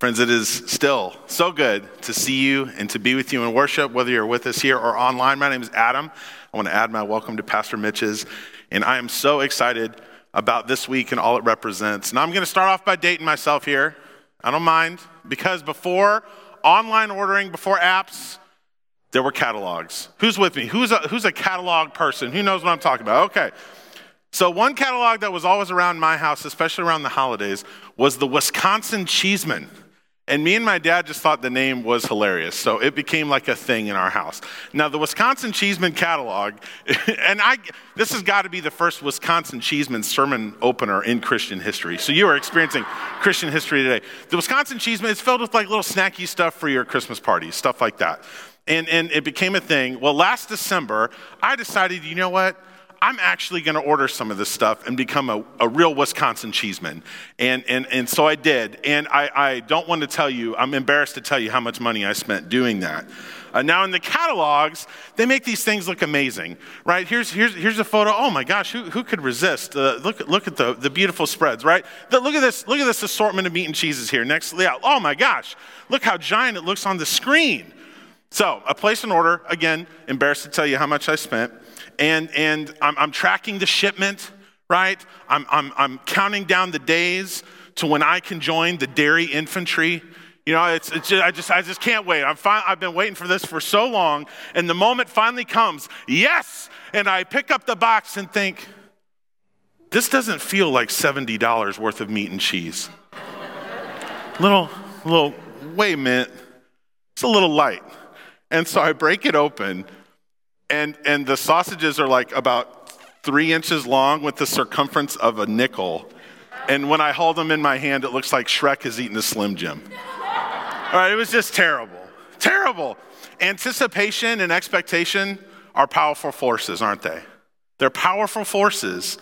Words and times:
Friends, 0.00 0.18
it 0.18 0.30
is 0.30 0.48
still 0.48 1.14
so 1.26 1.52
good 1.52 1.86
to 2.04 2.14
see 2.14 2.40
you 2.40 2.70
and 2.78 2.88
to 2.88 2.98
be 2.98 3.14
with 3.14 3.34
you 3.34 3.44
in 3.44 3.52
worship, 3.52 3.92
whether 3.92 4.10
you're 4.10 4.24
with 4.24 4.46
us 4.46 4.58
here 4.58 4.78
or 4.78 4.96
online. 4.96 5.38
My 5.38 5.50
name 5.50 5.60
is 5.60 5.68
Adam. 5.74 6.10
I 6.54 6.56
want 6.56 6.68
to 6.68 6.74
add 6.74 6.90
my 6.90 7.02
welcome 7.02 7.36
to 7.36 7.42
Pastor 7.42 7.76
Mitch's, 7.76 8.24
and 8.70 8.82
I 8.82 8.96
am 8.96 9.10
so 9.10 9.40
excited 9.40 9.94
about 10.32 10.66
this 10.66 10.88
week 10.88 11.12
and 11.12 11.20
all 11.20 11.36
it 11.36 11.44
represents. 11.44 12.14
Now, 12.14 12.22
I'm 12.22 12.30
going 12.30 12.40
to 12.40 12.46
start 12.46 12.70
off 12.70 12.82
by 12.82 12.96
dating 12.96 13.26
myself 13.26 13.66
here. 13.66 13.94
I 14.42 14.50
don't 14.50 14.62
mind, 14.62 15.00
because 15.28 15.62
before 15.62 16.22
online 16.64 17.10
ordering, 17.10 17.50
before 17.50 17.76
apps, 17.76 18.38
there 19.10 19.22
were 19.22 19.32
catalogs. 19.32 20.08
Who's 20.16 20.38
with 20.38 20.56
me? 20.56 20.64
Who's 20.64 20.92
a, 20.92 21.00
who's 21.08 21.26
a 21.26 21.32
catalog 21.32 21.92
person? 21.92 22.32
Who 22.32 22.42
knows 22.42 22.64
what 22.64 22.70
I'm 22.70 22.78
talking 22.78 23.04
about? 23.04 23.32
Okay. 23.32 23.50
So, 24.32 24.48
one 24.48 24.74
catalog 24.74 25.20
that 25.20 25.32
was 25.32 25.44
always 25.44 25.70
around 25.70 26.00
my 26.00 26.16
house, 26.16 26.46
especially 26.46 26.84
around 26.84 27.02
the 27.02 27.10
holidays, 27.10 27.64
was 27.98 28.16
the 28.16 28.26
Wisconsin 28.26 29.04
Cheeseman. 29.04 29.68
And 30.28 30.44
me 30.44 30.54
and 30.54 30.64
my 30.64 30.78
dad 30.78 31.08
just 31.08 31.20
thought 31.20 31.42
the 31.42 31.50
name 31.50 31.82
was 31.82 32.04
hilarious. 32.04 32.54
So 32.54 32.78
it 32.78 32.94
became 32.94 33.28
like 33.28 33.48
a 33.48 33.56
thing 33.56 33.88
in 33.88 33.96
our 33.96 34.10
house. 34.10 34.40
Now, 34.72 34.88
the 34.88 34.98
Wisconsin 34.98 35.50
Cheeseman 35.50 35.92
catalog, 35.92 36.54
and 37.18 37.40
I, 37.42 37.58
this 37.96 38.12
has 38.12 38.22
got 38.22 38.42
to 38.42 38.48
be 38.48 38.60
the 38.60 38.70
first 38.70 39.02
Wisconsin 39.02 39.58
Cheeseman 39.58 40.04
sermon 40.04 40.54
opener 40.62 41.02
in 41.02 41.20
Christian 41.20 41.58
history. 41.58 41.98
So 41.98 42.12
you 42.12 42.28
are 42.28 42.36
experiencing 42.36 42.84
Christian 42.84 43.50
history 43.50 43.82
today. 43.82 44.06
The 44.28 44.36
Wisconsin 44.36 44.78
Cheeseman 44.78 45.10
is 45.10 45.20
filled 45.20 45.40
with 45.40 45.52
like 45.52 45.66
little 45.66 45.82
snacky 45.82 46.28
stuff 46.28 46.54
for 46.54 46.68
your 46.68 46.84
Christmas 46.84 47.18
parties, 47.18 47.56
stuff 47.56 47.80
like 47.80 47.98
that. 47.98 48.22
And, 48.68 48.88
and 48.88 49.10
it 49.10 49.24
became 49.24 49.56
a 49.56 49.60
thing. 49.60 49.98
Well, 49.98 50.14
last 50.14 50.48
December, 50.48 51.10
I 51.42 51.56
decided, 51.56 52.04
you 52.04 52.14
know 52.14 52.28
what? 52.28 52.56
I'm 53.02 53.18
actually 53.18 53.62
going 53.62 53.76
to 53.76 53.80
order 53.80 54.08
some 54.08 54.30
of 54.30 54.36
this 54.36 54.50
stuff 54.50 54.86
and 54.86 54.94
become 54.94 55.30
a, 55.30 55.42
a 55.58 55.66
real 55.66 55.94
Wisconsin 55.94 56.52
cheeseman. 56.52 57.02
And, 57.38 57.64
and, 57.66 57.86
and 57.86 58.06
so 58.06 58.26
I 58.26 58.34
did. 58.34 58.78
And 58.84 59.08
I, 59.08 59.30
I 59.34 59.60
don't 59.60 59.88
want 59.88 60.02
to 60.02 60.06
tell 60.06 60.28
you, 60.28 60.54
I'm 60.56 60.74
embarrassed 60.74 61.14
to 61.14 61.22
tell 61.22 61.38
you 61.38 61.50
how 61.50 61.60
much 61.60 61.80
money 61.80 62.04
I 62.04 62.12
spent 62.12 62.50
doing 62.50 62.80
that. 62.80 63.06
Uh, 63.54 63.62
now, 63.62 63.84
in 63.84 63.90
the 63.90 63.98
catalogs, 63.98 64.86
they 65.16 65.24
make 65.24 65.44
these 65.44 65.64
things 65.64 65.88
look 65.88 66.02
amazing, 66.02 66.58
right? 66.84 67.08
Here's, 67.08 67.32
here's, 67.32 67.54
here's 67.54 67.78
a 67.78 67.84
photo. 67.84 68.12
Oh 68.14 68.30
my 68.30 68.44
gosh, 68.44 68.70
who, 68.70 68.84
who 68.90 69.02
could 69.02 69.22
resist? 69.22 69.74
Uh, 69.74 69.98
look, 70.04 70.20
look 70.28 70.46
at 70.46 70.56
the, 70.56 70.74
the 70.74 70.90
beautiful 70.90 71.26
spreads, 71.26 71.64
right? 71.64 71.84
The, 72.10 72.20
look, 72.20 72.34
at 72.34 72.40
this, 72.40 72.68
look 72.68 72.80
at 72.80 72.84
this 72.84 73.02
assortment 73.02 73.46
of 73.46 73.52
meat 73.54 73.64
and 73.64 73.74
cheeses 73.74 74.10
here. 74.10 74.26
Next 74.26 74.52
layout. 74.52 74.80
Oh 74.84 75.00
my 75.00 75.14
gosh, 75.14 75.56
look 75.88 76.02
how 76.02 76.18
giant 76.18 76.58
it 76.58 76.64
looks 76.64 76.84
on 76.84 76.98
the 76.98 77.06
screen. 77.06 77.72
So, 78.30 78.62
I 78.66 78.74
placed 78.74 79.02
an 79.04 79.10
order. 79.10 79.42
Again, 79.48 79.88
embarrassed 80.06 80.44
to 80.44 80.50
tell 80.50 80.66
you 80.66 80.76
how 80.76 80.86
much 80.86 81.08
I 81.08 81.16
spent 81.16 81.52
and, 82.00 82.30
and 82.34 82.74
I'm, 82.80 82.96
I'm 82.98 83.10
tracking 83.12 83.58
the 83.58 83.66
shipment, 83.66 84.32
right? 84.68 85.04
I'm, 85.28 85.46
I'm, 85.50 85.72
I'm 85.76 85.98
counting 85.98 86.44
down 86.44 86.70
the 86.70 86.78
days 86.78 87.44
to 87.76 87.86
when 87.86 88.02
I 88.02 88.20
can 88.20 88.40
join 88.40 88.78
the 88.78 88.86
dairy 88.86 89.26
infantry. 89.26 90.02
You 90.46 90.54
know, 90.54 90.64
it's, 90.66 90.90
it's 90.90 91.08
just, 91.08 91.22
I, 91.22 91.30
just, 91.30 91.50
I 91.50 91.62
just 91.62 91.80
can't 91.80 92.06
wait. 92.06 92.24
I'm 92.24 92.36
fi- 92.36 92.64
I've 92.66 92.80
been 92.80 92.94
waiting 92.94 93.14
for 93.14 93.28
this 93.28 93.44
for 93.44 93.60
so 93.60 93.86
long, 93.86 94.26
and 94.54 94.68
the 94.68 94.74
moment 94.74 95.10
finally 95.10 95.44
comes, 95.44 95.88
yes! 96.08 96.70
And 96.92 97.06
I 97.06 97.22
pick 97.24 97.50
up 97.50 97.66
the 97.66 97.76
box 97.76 98.16
and 98.16 98.32
think, 98.32 98.66
this 99.90 100.08
doesn't 100.08 100.40
feel 100.40 100.70
like 100.70 100.88
$70 100.88 101.78
worth 101.78 102.00
of 102.00 102.08
meat 102.08 102.30
and 102.30 102.40
cheese. 102.40 102.88
little, 104.40 104.70
little, 105.04 105.34
wait 105.74 105.94
a 105.94 105.96
minute, 105.96 106.32
it's 107.12 107.22
a 107.22 107.28
little 107.28 107.50
light. 107.50 107.82
And 108.50 108.66
so 108.66 108.80
I 108.80 108.92
break 108.92 109.26
it 109.26 109.34
open, 109.34 109.84
and, 110.70 110.96
and 111.04 111.26
the 111.26 111.36
sausages 111.36 111.98
are 112.00 112.08
like 112.08 112.34
about 112.34 112.92
three 113.22 113.52
inches 113.52 113.86
long 113.86 114.22
with 114.22 114.36
the 114.36 114.46
circumference 114.46 115.16
of 115.16 115.38
a 115.38 115.46
nickel. 115.46 116.08
And 116.68 116.88
when 116.88 117.00
I 117.00 117.12
hold 117.12 117.36
them 117.36 117.50
in 117.50 117.60
my 117.60 117.76
hand, 117.76 118.04
it 118.04 118.12
looks 118.12 118.32
like 118.32 118.46
Shrek 118.46 118.82
has 118.84 119.00
eaten 119.00 119.16
a 119.16 119.22
Slim 119.22 119.56
Jim. 119.56 119.82
All 120.22 120.98
right, 120.98 121.10
it 121.10 121.16
was 121.16 121.30
just 121.30 121.54
terrible. 121.54 122.00
Terrible. 122.38 122.96
Anticipation 123.40 124.40
and 124.40 124.50
expectation 124.50 125.38
are 125.74 125.86
powerful 125.86 126.32
forces, 126.32 126.82
aren't 126.82 127.02
they? 127.02 127.20
They're 127.78 127.90
powerful 127.90 128.44
forces. 128.44 129.18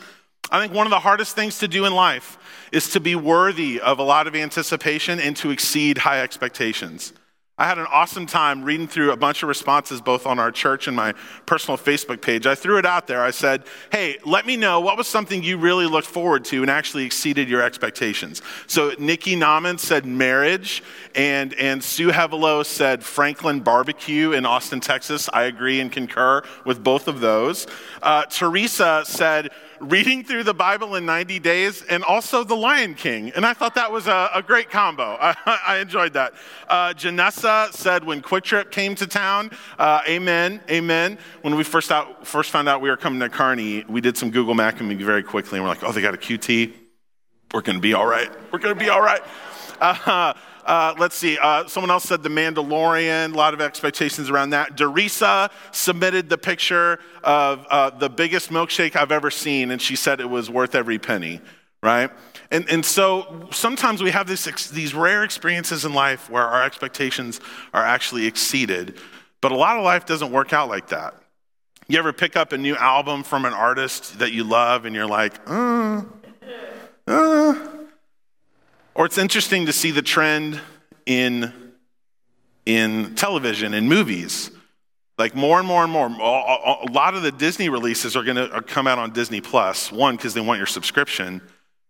I 0.50 0.60
think 0.60 0.72
one 0.72 0.86
of 0.86 0.90
the 0.90 0.98
hardest 0.98 1.36
things 1.36 1.58
to 1.58 1.68
do 1.68 1.84
in 1.84 1.94
life 1.94 2.38
is 2.72 2.90
to 2.90 3.00
be 3.00 3.14
worthy 3.14 3.80
of 3.80 3.98
a 3.98 4.02
lot 4.02 4.26
of 4.26 4.34
anticipation 4.34 5.20
and 5.20 5.36
to 5.36 5.50
exceed 5.50 5.98
high 5.98 6.20
expectations. 6.22 7.12
I 7.58 7.66
had 7.66 7.78
an 7.78 7.86
awesome 7.90 8.26
time 8.26 8.62
reading 8.62 8.86
through 8.86 9.10
a 9.10 9.16
bunch 9.16 9.42
of 9.42 9.48
responses 9.48 10.00
both 10.00 10.26
on 10.26 10.38
our 10.38 10.52
church 10.52 10.86
and 10.86 10.96
my 10.96 11.12
personal 11.44 11.76
Facebook 11.76 12.22
page. 12.22 12.46
I 12.46 12.54
threw 12.54 12.78
it 12.78 12.86
out 12.86 13.08
there. 13.08 13.20
I 13.20 13.32
said, 13.32 13.64
hey, 13.90 14.16
let 14.24 14.46
me 14.46 14.56
know 14.56 14.80
what 14.80 14.96
was 14.96 15.08
something 15.08 15.42
you 15.42 15.58
really 15.58 15.86
looked 15.86 16.06
forward 16.06 16.44
to 16.46 16.62
and 16.62 16.70
actually 16.70 17.04
exceeded 17.04 17.48
your 17.48 17.60
expectations. 17.60 18.42
So 18.68 18.92
Nikki 18.98 19.34
Nauman 19.34 19.80
said 19.80 20.06
marriage, 20.06 20.84
and, 21.16 21.52
and 21.54 21.82
Sue 21.82 22.10
Hevelo 22.10 22.64
said 22.64 23.02
Franklin 23.02 23.58
Barbecue 23.58 24.32
in 24.32 24.46
Austin, 24.46 24.78
Texas. 24.78 25.28
I 25.32 25.44
agree 25.44 25.80
and 25.80 25.90
concur 25.90 26.42
with 26.64 26.84
both 26.84 27.08
of 27.08 27.18
those. 27.18 27.66
Uh, 28.00 28.24
Teresa 28.26 29.02
said, 29.04 29.50
reading 29.80 30.24
through 30.24 30.44
the 30.44 30.54
Bible 30.54 30.94
in 30.96 31.06
90 31.06 31.38
days 31.38 31.82
and 31.82 32.02
also 32.04 32.44
The 32.44 32.54
Lion 32.54 32.94
King. 32.94 33.30
And 33.34 33.46
I 33.46 33.54
thought 33.54 33.74
that 33.74 33.90
was 33.90 34.06
a, 34.06 34.30
a 34.34 34.42
great 34.42 34.70
combo. 34.70 35.16
I, 35.20 35.34
I 35.66 35.78
enjoyed 35.78 36.12
that. 36.14 36.34
Uh, 36.68 36.92
Janessa 36.94 37.72
said 37.72 38.04
when 38.04 38.20
Kwik 38.20 38.44
Trip 38.44 38.70
came 38.70 38.94
to 38.96 39.06
town, 39.06 39.50
uh, 39.78 40.00
amen, 40.08 40.60
amen. 40.70 41.18
When 41.42 41.56
we 41.56 41.64
first, 41.64 41.92
out, 41.92 42.26
first 42.26 42.50
found 42.50 42.68
out 42.68 42.80
we 42.80 42.90
were 42.90 42.96
coming 42.96 43.20
to 43.20 43.28
Kearney, 43.28 43.84
we 43.88 44.00
did 44.00 44.16
some 44.16 44.30
Google 44.30 44.54
mapping 44.54 44.96
very 44.98 45.22
quickly 45.22 45.58
and 45.58 45.64
we're 45.64 45.70
like, 45.70 45.84
oh, 45.84 45.92
they 45.92 46.02
got 46.02 46.14
a 46.14 46.18
QT. 46.18 46.72
We're 47.52 47.62
going 47.62 47.76
to 47.76 47.82
be 47.82 47.94
all 47.94 48.06
right. 48.06 48.30
We're 48.52 48.58
going 48.58 48.74
to 48.74 48.80
be 48.80 48.90
all 48.90 49.02
right. 49.02 49.22
Uh, 49.80 50.34
uh, 50.68 50.94
let's 50.98 51.16
see, 51.16 51.38
uh, 51.38 51.66
someone 51.66 51.90
else 51.90 52.04
said 52.04 52.22
The 52.22 52.28
Mandalorian, 52.28 53.32
a 53.32 53.36
lot 53.36 53.54
of 53.54 53.62
expectations 53.62 54.28
around 54.28 54.50
that. 54.50 54.76
Derisa 54.76 55.50
submitted 55.72 56.28
the 56.28 56.36
picture 56.36 57.00
of 57.24 57.66
uh, 57.70 57.88
the 57.88 58.10
biggest 58.10 58.50
milkshake 58.50 58.94
I've 58.94 59.10
ever 59.10 59.30
seen, 59.30 59.70
and 59.70 59.80
she 59.80 59.96
said 59.96 60.20
it 60.20 60.28
was 60.28 60.50
worth 60.50 60.74
every 60.74 60.98
penny, 60.98 61.40
right? 61.82 62.10
And, 62.50 62.68
and 62.68 62.84
so 62.84 63.48
sometimes 63.50 64.02
we 64.02 64.10
have 64.10 64.26
this, 64.26 64.44
these 64.68 64.94
rare 64.94 65.24
experiences 65.24 65.86
in 65.86 65.94
life 65.94 66.28
where 66.28 66.44
our 66.44 66.62
expectations 66.62 67.40
are 67.72 67.82
actually 67.82 68.26
exceeded, 68.26 68.98
but 69.40 69.52
a 69.52 69.56
lot 69.56 69.78
of 69.78 69.84
life 69.84 70.04
doesn't 70.04 70.30
work 70.30 70.52
out 70.52 70.68
like 70.68 70.88
that. 70.88 71.14
You 71.88 71.98
ever 71.98 72.12
pick 72.12 72.36
up 72.36 72.52
a 72.52 72.58
new 72.58 72.76
album 72.76 73.22
from 73.22 73.46
an 73.46 73.54
artist 73.54 74.18
that 74.18 74.32
you 74.32 74.44
love 74.44 74.84
and 74.84 74.94
you're 74.94 75.06
like, 75.06 75.32
uh, 75.46 76.02
uh, 77.06 77.77
or 78.98 79.06
it's 79.06 79.16
interesting 79.16 79.66
to 79.66 79.72
see 79.72 79.92
the 79.92 80.02
trend 80.02 80.60
in, 81.06 81.52
in 82.66 83.14
television 83.14 83.72
and 83.72 83.88
movies. 83.88 84.50
Like 85.16 85.36
more 85.36 85.60
and 85.60 85.68
more 85.68 85.84
and 85.84 85.92
more, 85.92 86.06
a 86.08 86.90
lot 86.90 87.14
of 87.14 87.22
the 87.22 87.30
Disney 87.30 87.68
releases 87.68 88.16
are 88.16 88.24
going 88.24 88.36
to 88.36 88.52
uh, 88.52 88.60
come 88.60 88.88
out 88.88 88.98
on 88.98 89.12
Disney 89.12 89.40
Plus. 89.40 89.92
One, 89.92 90.16
because 90.16 90.34
they 90.34 90.40
want 90.40 90.58
your 90.58 90.66
subscription, 90.66 91.40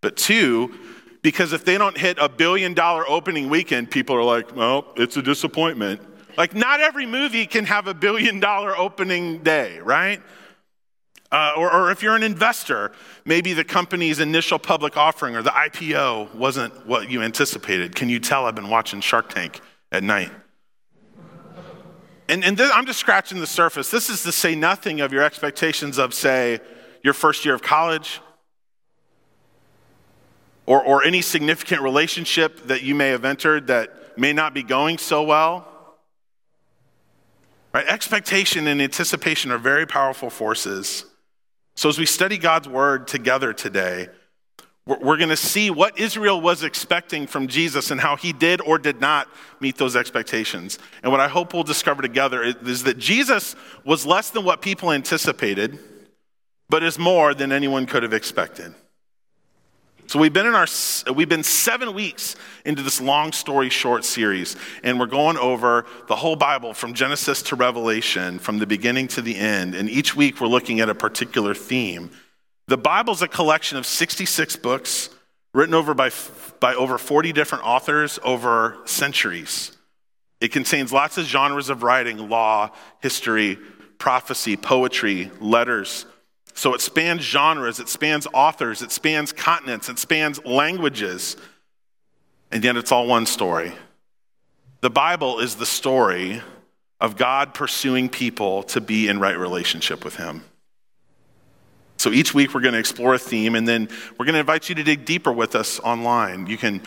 but 0.03 0.19
two, 0.19 0.75
because 1.23 1.55
if 1.55 1.65
they 1.65 1.79
don't 1.79 1.97
hit 1.97 2.19
a 2.21 2.29
billion 2.29 2.75
dollar 2.75 3.09
opening 3.09 3.49
weekend, 3.49 3.91
people 3.91 4.15
are 4.15 4.23
like, 4.23 4.55
well, 4.55 4.93
it's 4.97 5.17
a 5.17 5.23
disappointment. 5.23 6.03
Like, 6.37 6.55
not 6.55 6.81
every 6.81 7.07
movie 7.07 7.47
can 7.47 7.65
have 7.65 7.87
a 7.87 7.95
billion 7.95 8.39
dollar 8.39 8.77
opening 8.77 9.43
day, 9.43 9.79
right? 9.81 10.21
Uh, 11.31 11.53
or, 11.59 11.71
or, 11.71 11.91
if 11.91 12.03
you're 12.03 12.17
an 12.17 12.23
investor, 12.23 12.91
maybe 13.27 13.53
the 13.53 13.65
company's 13.65 14.19
initial 14.19 14.59
public 14.59 14.97
offering 14.97 15.37
or 15.37 15.43
the 15.43 15.51
IPO 15.51 16.35
wasn't 16.35 16.87
what 16.87 17.11
you 17.11 17.23
anticipated. 17.23 17.95
Can 17.95 18.09
you 18.09 18.19
tell 18.19 18.47
I've 18.47 18.55
been 18.55 18.71
watching 18.71 19.03
Shark 19.03 19.29
Tank 19.29 19.61
at 19.93 20.03
night? 20.03 20.31
And, 22.31 22.43
and 22.45 22.59
I'm 22.59 22.87
just 22.87 22.99
scratching 22.99 23.41
the 23.41 23.47
surface. 23.47 23.91
This 23.91 24.09
is 24.09 24.23
to 24.23 24.33
say 24.33 24.55
nothing 24.55 25.03
of 25.03 25.13
your 25.13 25.23
expectations 25.23 25.99
of, 25.99 26.15
say, 26.15 26.61
your 27.03 27.15
first 27.15 27.45
year 27.45 27.55
of 27.55 27.63
college 27.63 28.21
or, 30.67 30.83
or 30.83 31.03
any 31.03 31.23
significant 31.23 31.81
relationship 31.81 32.67
that 32.67 32.83
you 32.83 32.95
may 32.95 33.09
have 33.09 33.25
entered 33.25 33.67
that 33.69 34.19
may 34.19 34.33
not 34.33 34.53
be 34.53 34.63
going 34.63 34.99
so 34.99 35.23
well. 35.23 35.67
Right? 37.73 37.87
Expectation 37.87 38.67
and 38.67 38.83
anticipation 38.83 39.51
are 39.51 39.59
very 39.59 39.87
powerful 39.87 40.29
forces. 40.29 41.07
So, 41.79 41.89
as 41.89 41.97
we 41.97 42.07
study 42.07 42.39
God's 42.39 42.69
word 42.69 43.07
together 43.07 43.53
today, 43.53 44.09
we're 44.85 45.17
going 45.17 45.29
to 45.29 45.37
see 45.37 45.71
what 45.71 45.97
Israel 45.97 46.41
was 46.41 46.65
expecting 46.65 47.29
from 47.29 47.47
Jesus 47.47 47.93
and 47.93 48.01
how 48.01 48.17
he 48.17 48.33
did 48.33 48.61
or 48.61 48.81
did 48.81 49.01
not 49.01 49.29
meet 49.61 49.77
those 49.77 49.95
expectations. 49.95 50.81
And 51.05 51.13
what 51.13 51.21
I 51.21 51.29
hope 51.29 51.55
we'll 51.55 51.63
discover 51.63 52.03
together 52.03 52.43
is 52.43 52.83
that 52.83 52.99
Jesus 52.99 53.55
was 53.85 54.05
less 54.05 54.31
than 54.31 54.45
what 54.45 54.61
people 54.61 54.91
anticipated, 54.91 55.79
but 56.69 56.83
is 56.83 56.99
more 56.99 57.33
than 57.33 57.53
anyone 57.53 57.87
could 57.87 58.03
have 58.03 58.13
expected. 58.13 58.75
So 60.09 60.19
we've 60.19 60.33
been 60.33 60.47
in 60.47 60.55
our 60.55 60.67
we've 61.15 61.29
been 61.29 61.43
7 61.43 61.93
weeks 61.93 62.35
into 62.65 62.83
this 62.83 62.99
long 62.99 63.31
story 63.31 63.69
short 63.69 64.07
series 64.07 64.57
and 64.83 64.99
we're 64.99 65.05
going 65.05 65.37
over 65.37 65.85
the 66.07 66.17
whole 66.17 66.35
Bible 66.35 66.73
from 66.73 66.95
Genesis 66.95 67.43
to 67.43 67.57
Revelation 67.57 68.39
from 68.39 68.59
the 68.59 68.67
beginning 68.67 69.09
to 69.09 69.21
the 69.21 69.37
end 69.37 69.75
and 69.75 69.91
each 69.91 70.17
week 70.17 70.41
we're 70.41 70.47
looking 70.47 70.81
at 70.81 70.89
a 70.89 70.95
particular 70.95 71.55
theme. 71.55 72.11
The 72.69 72.79
Bible's 72.79 73.21
a 73.21 73.29
collection 73.29 73.77
of 73.77 73.85
66 73.85 74.57
books 74.57 75.11
written 75.53 75.75
over 75.75 75.93
by, 75.93 76.11
by 76.59 76.75
over 76.75 76.97
40 76.97 77.35
different 77.35 77.67
authors 77.67 78.19
over 78.23 78.79
centuries. 78.87 79.77
It 80.41 80.53
contains 80.53 80.91
lots 80.91 81.19
of 81.19 81.27
genres 81.27 81.69
of 81.69 81.83
writing 81.83 82.31
law, 82.31 82.71
history, 83.03 83.59
prophecy, 83.99 84.57
poetry, 84.57 85.31
letters. 85.39 86.07
So 86.59 86.75
it 86.75 86.81
spans 86.81 87.23
genres, 87.23 87.79
it 87.79 87.89
spans 87.89 88.27
authors, 88.35 88.83
it 88.83 88.91
spans 88.91 89.33
continents, 89.33 89.89
it 89.89 89.97
spans 89.97 90.45
languages, 90.45 91.37
and 92.51 92.65
yet 92.65 92.77
it's 92.77 92.91
all 92.91 93.07
one 93.07 93.27
story. 93.27 93.73
The 94.81 94.91
Bible 94.91 95.39
is 95.39 95.55
the 95.55 95.65
story 95.65 96.43
of 97.01 97.17
God 97.17 97.55
pursuing 97.55 98.09
people 98.09 98.65
to 98.65 98.81
be 98.81 99.07
in 99.07 99.21
right 99.21 99.39
relationship 99.39 100.05
with 100.05 100.17
Him. 100.17 100.43
So 101.97 102.11
each 102.11 102.35
week 102.35 102.53
we're 102.53 102.61
going 102.61 102.75
to 102.75 102.81
explore 102.81 103.15
a 103.15 103.21
theme, 103.21 103.55
and 103.55 103.69
then 103.69 103.89
we're 104.19 104.27
going 104.27 104.35
to 104.35 104.41
invite 104.41 104.69
you 104.69 104.75
to 104.75 104.83
dig 104.83 105.05
deeper 105.05 105.31
with 105.31 105.55
us 105.55 105.79
online. 105.79 106.49
You 106.49 106.59
can 106.59 106.83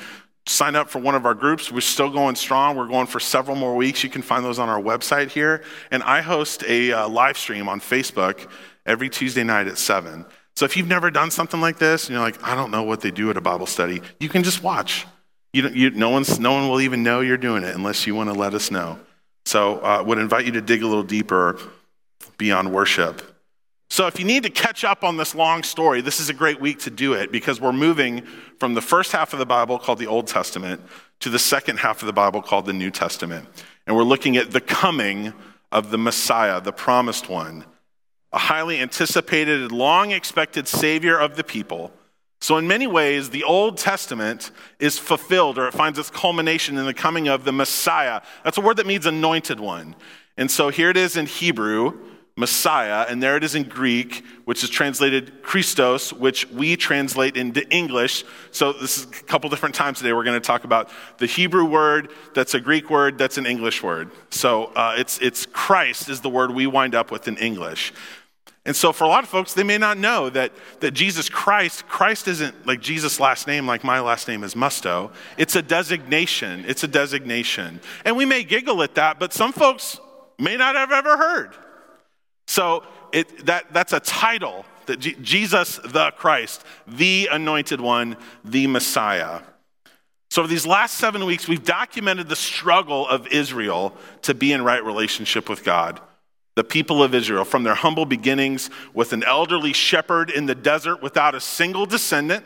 sign 0.47 0.75
up 0.75 0.89
for 0.89 0.99
one 0.99 1.15
of 1.15 1.25
our 1.25 1.33
groups. 1.33 1.71
We're 1.71 1.79
still 1.79 2.09
going 2.09 2.35
strong. 2.35 2.75
We're 2.75 2.89
going 2.89 3.07
for 3.07 3.21
several 3.21 3.55
more 3.55 3.77
weeks. 3.77 4.03
You 4.03 4.09
can 4.09 4.21
find 4.21 4.43
those 4.43 4.59
on 4.59 4.67
our 4.67 4.81
website 4.81 5.29
here. 5.29 5.63
And 5.91 6.03
I 6.03 6.19
host 6.19 6.65
a 6.67 6.91
uh, 6.91 7.07
live 7.07 7.37
stream 7.37 7.69
on 7.69 7.79
Facebook 7.79 8.49
every 8.85 9.09
Tuesday 9.09 9.43
night 9.43 9.67
at 9.67 9.77
7. 9.77 10.25
So 10.55 10.65
if 10.65 10.75
you've 10.75 10.87
never 10.87 11.09
done 11.09 11.31
something 11.31 11.61
like 11.61 11.79
this 11.79 12.07
and 12.07 12.13
you're 12.13 12.23
like, 12.23 12.43
I 12.43 12.55
don't 12.55 12.71
know 12.71 12.83
what 12.83 13.01
they 13.01 13.11
do 13.11 13.29
at 13.29 13.37
a 13.37 13.41
Bible 13.41 13.65
study, 13.65 14.01
you 14.19 14.29
can 14.29 14.43
just 14.43 14.63
watch. 14.63 15.07
You, 15.53 15.67
you, 15.69 15.91
no, 15.91 16.09
one's, 16.09 16.39
no 16.39 16.53
one 16.53 16.69
will 16.69 16.81
even 16.81 17.03
know 17.03 17.21
you're 17.21 17.37
doing 17.37 17.63
it 17.63 17.75
unless 17.75 18.07
you 18.07 18.15
want 18.15 18.29
to 18.29 18.37
let 18.37 18.53
us 18.53 18.71
know. 18.71 18.99
So 19.45 19.79
I 19.79 19.97
uh, 19.97 20.03
would 20.03 20.17
invite 20.17 20.45
you 20.45 20.51
to 20.53 20.61
dig 20.61 20.83
a 20.83 20.87
little 20.87 21.03
deeper 21.03 21.59
beyond 22.37 22.71
worship. 22.71 23.21
So, 23.89 24.07
if 24.07 24.17
you 24.17 24.23
need 24.23 24.43
to 24.43 24.49
catch 24.49 24.85
up 24.85 25.03
on 25.03 25.17
this 25.17 25.35
long 25.35 25.63
story, 25.63 25.99
this 25.99 26.21
is 26.21 26.29
a 26.29 26.33
great 26.33 26.61
week 26.61 26.79
to 26.79 26.89
do 26.89 27.11
it 27.11 27.29
because 27.29 27.59
we're 27.59 27.73
moving 27.73 28.25
from 28.57 28.73
the 28.73 28.81
first 28.81 29.11
half 29.11 29.33
of 29.33 29.39
the 29.39 29.45
Bible 29.45 29.77
called 29.77 29.99
the 29.99 30.07
Old 30.07 30.27
Testament 30.27 30.79
to 31.19 31.29
the 31.29 31.37
second 31.37 31.79
half 31.79 32.01
of 32.01 32.05
the 32.05 32.13
Bible 32.13 32.41
called 32.41 32.65
the 32.65 32.71
New 32.71 32.89
Testament. 32.89 33.49
And 33.85 33.93
we're 33.93 34.03
looking 34.03 34.37
at 34.37 34.51
the 34.51 34.61
coming 34.61 35.33
of 35.73 35.91
the 35.91 35.97
Messiah, 35.97 36.61
the 36.61 36.71
promised 36.71 37.27
one, 37.27 37.65
a 38.33 38.37
highly 38.37 38.79
anticipated, 38.79 39.71
long 39.71 40.11
expected 40.11 40.67
Savior 40.67 41.17
of 41.19 41.35
the 41.35 41.43
people. 41.43 41.91
So, 42.39 42.57
in 42.57 42.67
many 42.67 42.87
ways, 42.87 43.29
the 43.29 43.43
Old 43.43 43.77
Testament 43.77 44.49
is 44.79 44.97
fulfilled 44.97 45.59
or 45.59 45.67
it 45.67 45.73
finds 45.73 45.99
its 45.99 46.09
culmination 46.09 46.77
in 46.77 46.85
the 46.85 46.93
coming 46.93 47.27
of 47.27 47.43
the 47.43 47.51
Messiah. 47.51 48.21
That's 48.43 48.57
a 48.57 48.61
word 48.61 48.77
that 48.77 48.87
means 48.87 49.05
anointed 49.05 49.59
one. 49.59 49.95
And 50.37 50.49
so 50.49 50.69
here 50.69 50.89
it 50.89 50.97
is 50.97 51.17
in 51.17 51.27
Hebrew 51.27 51.99
Messiah, 52.37 53.05
and 53.09 53.21
there 53.21 53.35
it 53.35 53.43
is 53.43 53.55
in 53.55 53.63
Greek, 53.63 54.23
which 54.45 54.63
is 54.63 54.69
translated 54.69 55.43
Christos, 55.43 56.13
which 56.13 56.49
we 56.49 56.77
translate 56.77 57.35
into 57.35 57.67
English. 57.69 58.23
So, 58.51 58.71
this 58.73 58.97
is 58.97 59.03
a 59.03 59.23
couple 59.23 59.49
different 59.49 59.75
times 59.75 59.99
today. 59.99 60.13
We're 60.13 60.23
going 60.23 60.39
to 60.39 60.45
talk 60.45 60.63
about 60.63 60.89
the 61.17 61.25
Hebrew 61.25 61.65
word 61.65 62.09
that's 62.33 62.53
a 62.53 62.59
Greek 62.59 62.89
word 62.89 63.17
that's 63.17 63.37
an 63.37 63.45
English 63.45 63.83
word. 63.83 64.09
So, 64.29 64.67
uh, 64.75 64.95
it's, 64.97 65.19
it's 65.19 65.45
Christ 65.45 66.09
is 66.09 66.21
the 66.21 66.29
word 66.29 66.51
we 66.51 66.65
wind 66.67 66.95
up 66.95 67.11
with 67.11 67.27
in 67.27 67.37
English. 67.37 67.93
And 68.65 68.75
so, 68.75 68.93
for 68.93 69.05
a 69.05 69.07
lot 69.07 69.23
of 69.23 69.29
folks, 69.29 69.53
they 69.53 69.63
may 69.63 69.79
not 69.79 69.97
know 69.97 70.29
that, 70.29 70.51
that 70.81 70.91
Jesus 70.91 71.29
Christ, 71.29 71.87
Christ 71.87 72.27
isn't 72.27 72.67
like 72.67 72.79
Jesus' 72.79 73.19
last 73.19 73.47
name, 73.47 73.65
like 73.65 73.83
my 73.83 73.99
last 73.99 74.27
name 74.27 74.43
is 74.43 74.53
Musto. 74.53 75.11
It's 75.37 75.55
a 75.55 75.63
designation. 75.63 76.63
It's 76.67 76.83
a 76.83 76.87
designation. 76.87 77.81
And 78.05 78.15
we 78.15 78.25
may 78.25 78.43
giggle 78.43 78.83
at 78.83 78.95
that, 78.95 79.19
but 79.19 79.33
some 79.33 79.51
folks 79.51 79.99
may 80.37 80.57
not 80.57 80.75
have 80.75 80.91
ever 80.91 81.17
heard. 81.17 81.55
So 82.45 82.83
it, 83.11 83.47
that, 83.47 83.73
that's 83.73 83.93
a 83.93 83.99
title 83.99 84.65
that 84.85 84.99
G- 84.99 85.15
Jesus 85.21 85.79
the 85.83 86.11
Christ, 86.11 86.63
the 86.87 87.29
anointed 87.31 87.81
one, 87.81 88.17
the 88.45 88.67
Messiah. 88.67 89.41
So, 90.29 90.47
these 90.47 90.65
last 90.65 90.97
seven 90.97 91.25
weeks, 91.25 91.47
we've 91.49 91.63
documented 91.63 92.29
the 92.29 92.37
struggle 92.37 93.05
of 93.05 93.27
Israel 93.27 93.93
to 94.21 94.33
be 94.33 94.53
in 94.53 94.63
right 94.63 94.83
relationship 94.83 95.49
with 95.49 95.65
God. 95.65 95.99
The 96.61 96.67
people 96.67 97.01
of 97.01 97.15
Israel, 97.15 97.43
from 97.43 97.63
their 97.63 97.73
humble 97.73 98.05
beginnings 98.05 98.69
with 98.93 99.13
an 99.13 99.23
elderly 99.23 99.73
shepherd 99.73 100.29
in 100.29 100.45
the 100.45 100.53
desert 100.53 101.01
without 101.01 101.33
a 101.33 101.39
single 101.39 101.87
descendant, 101.87 102.45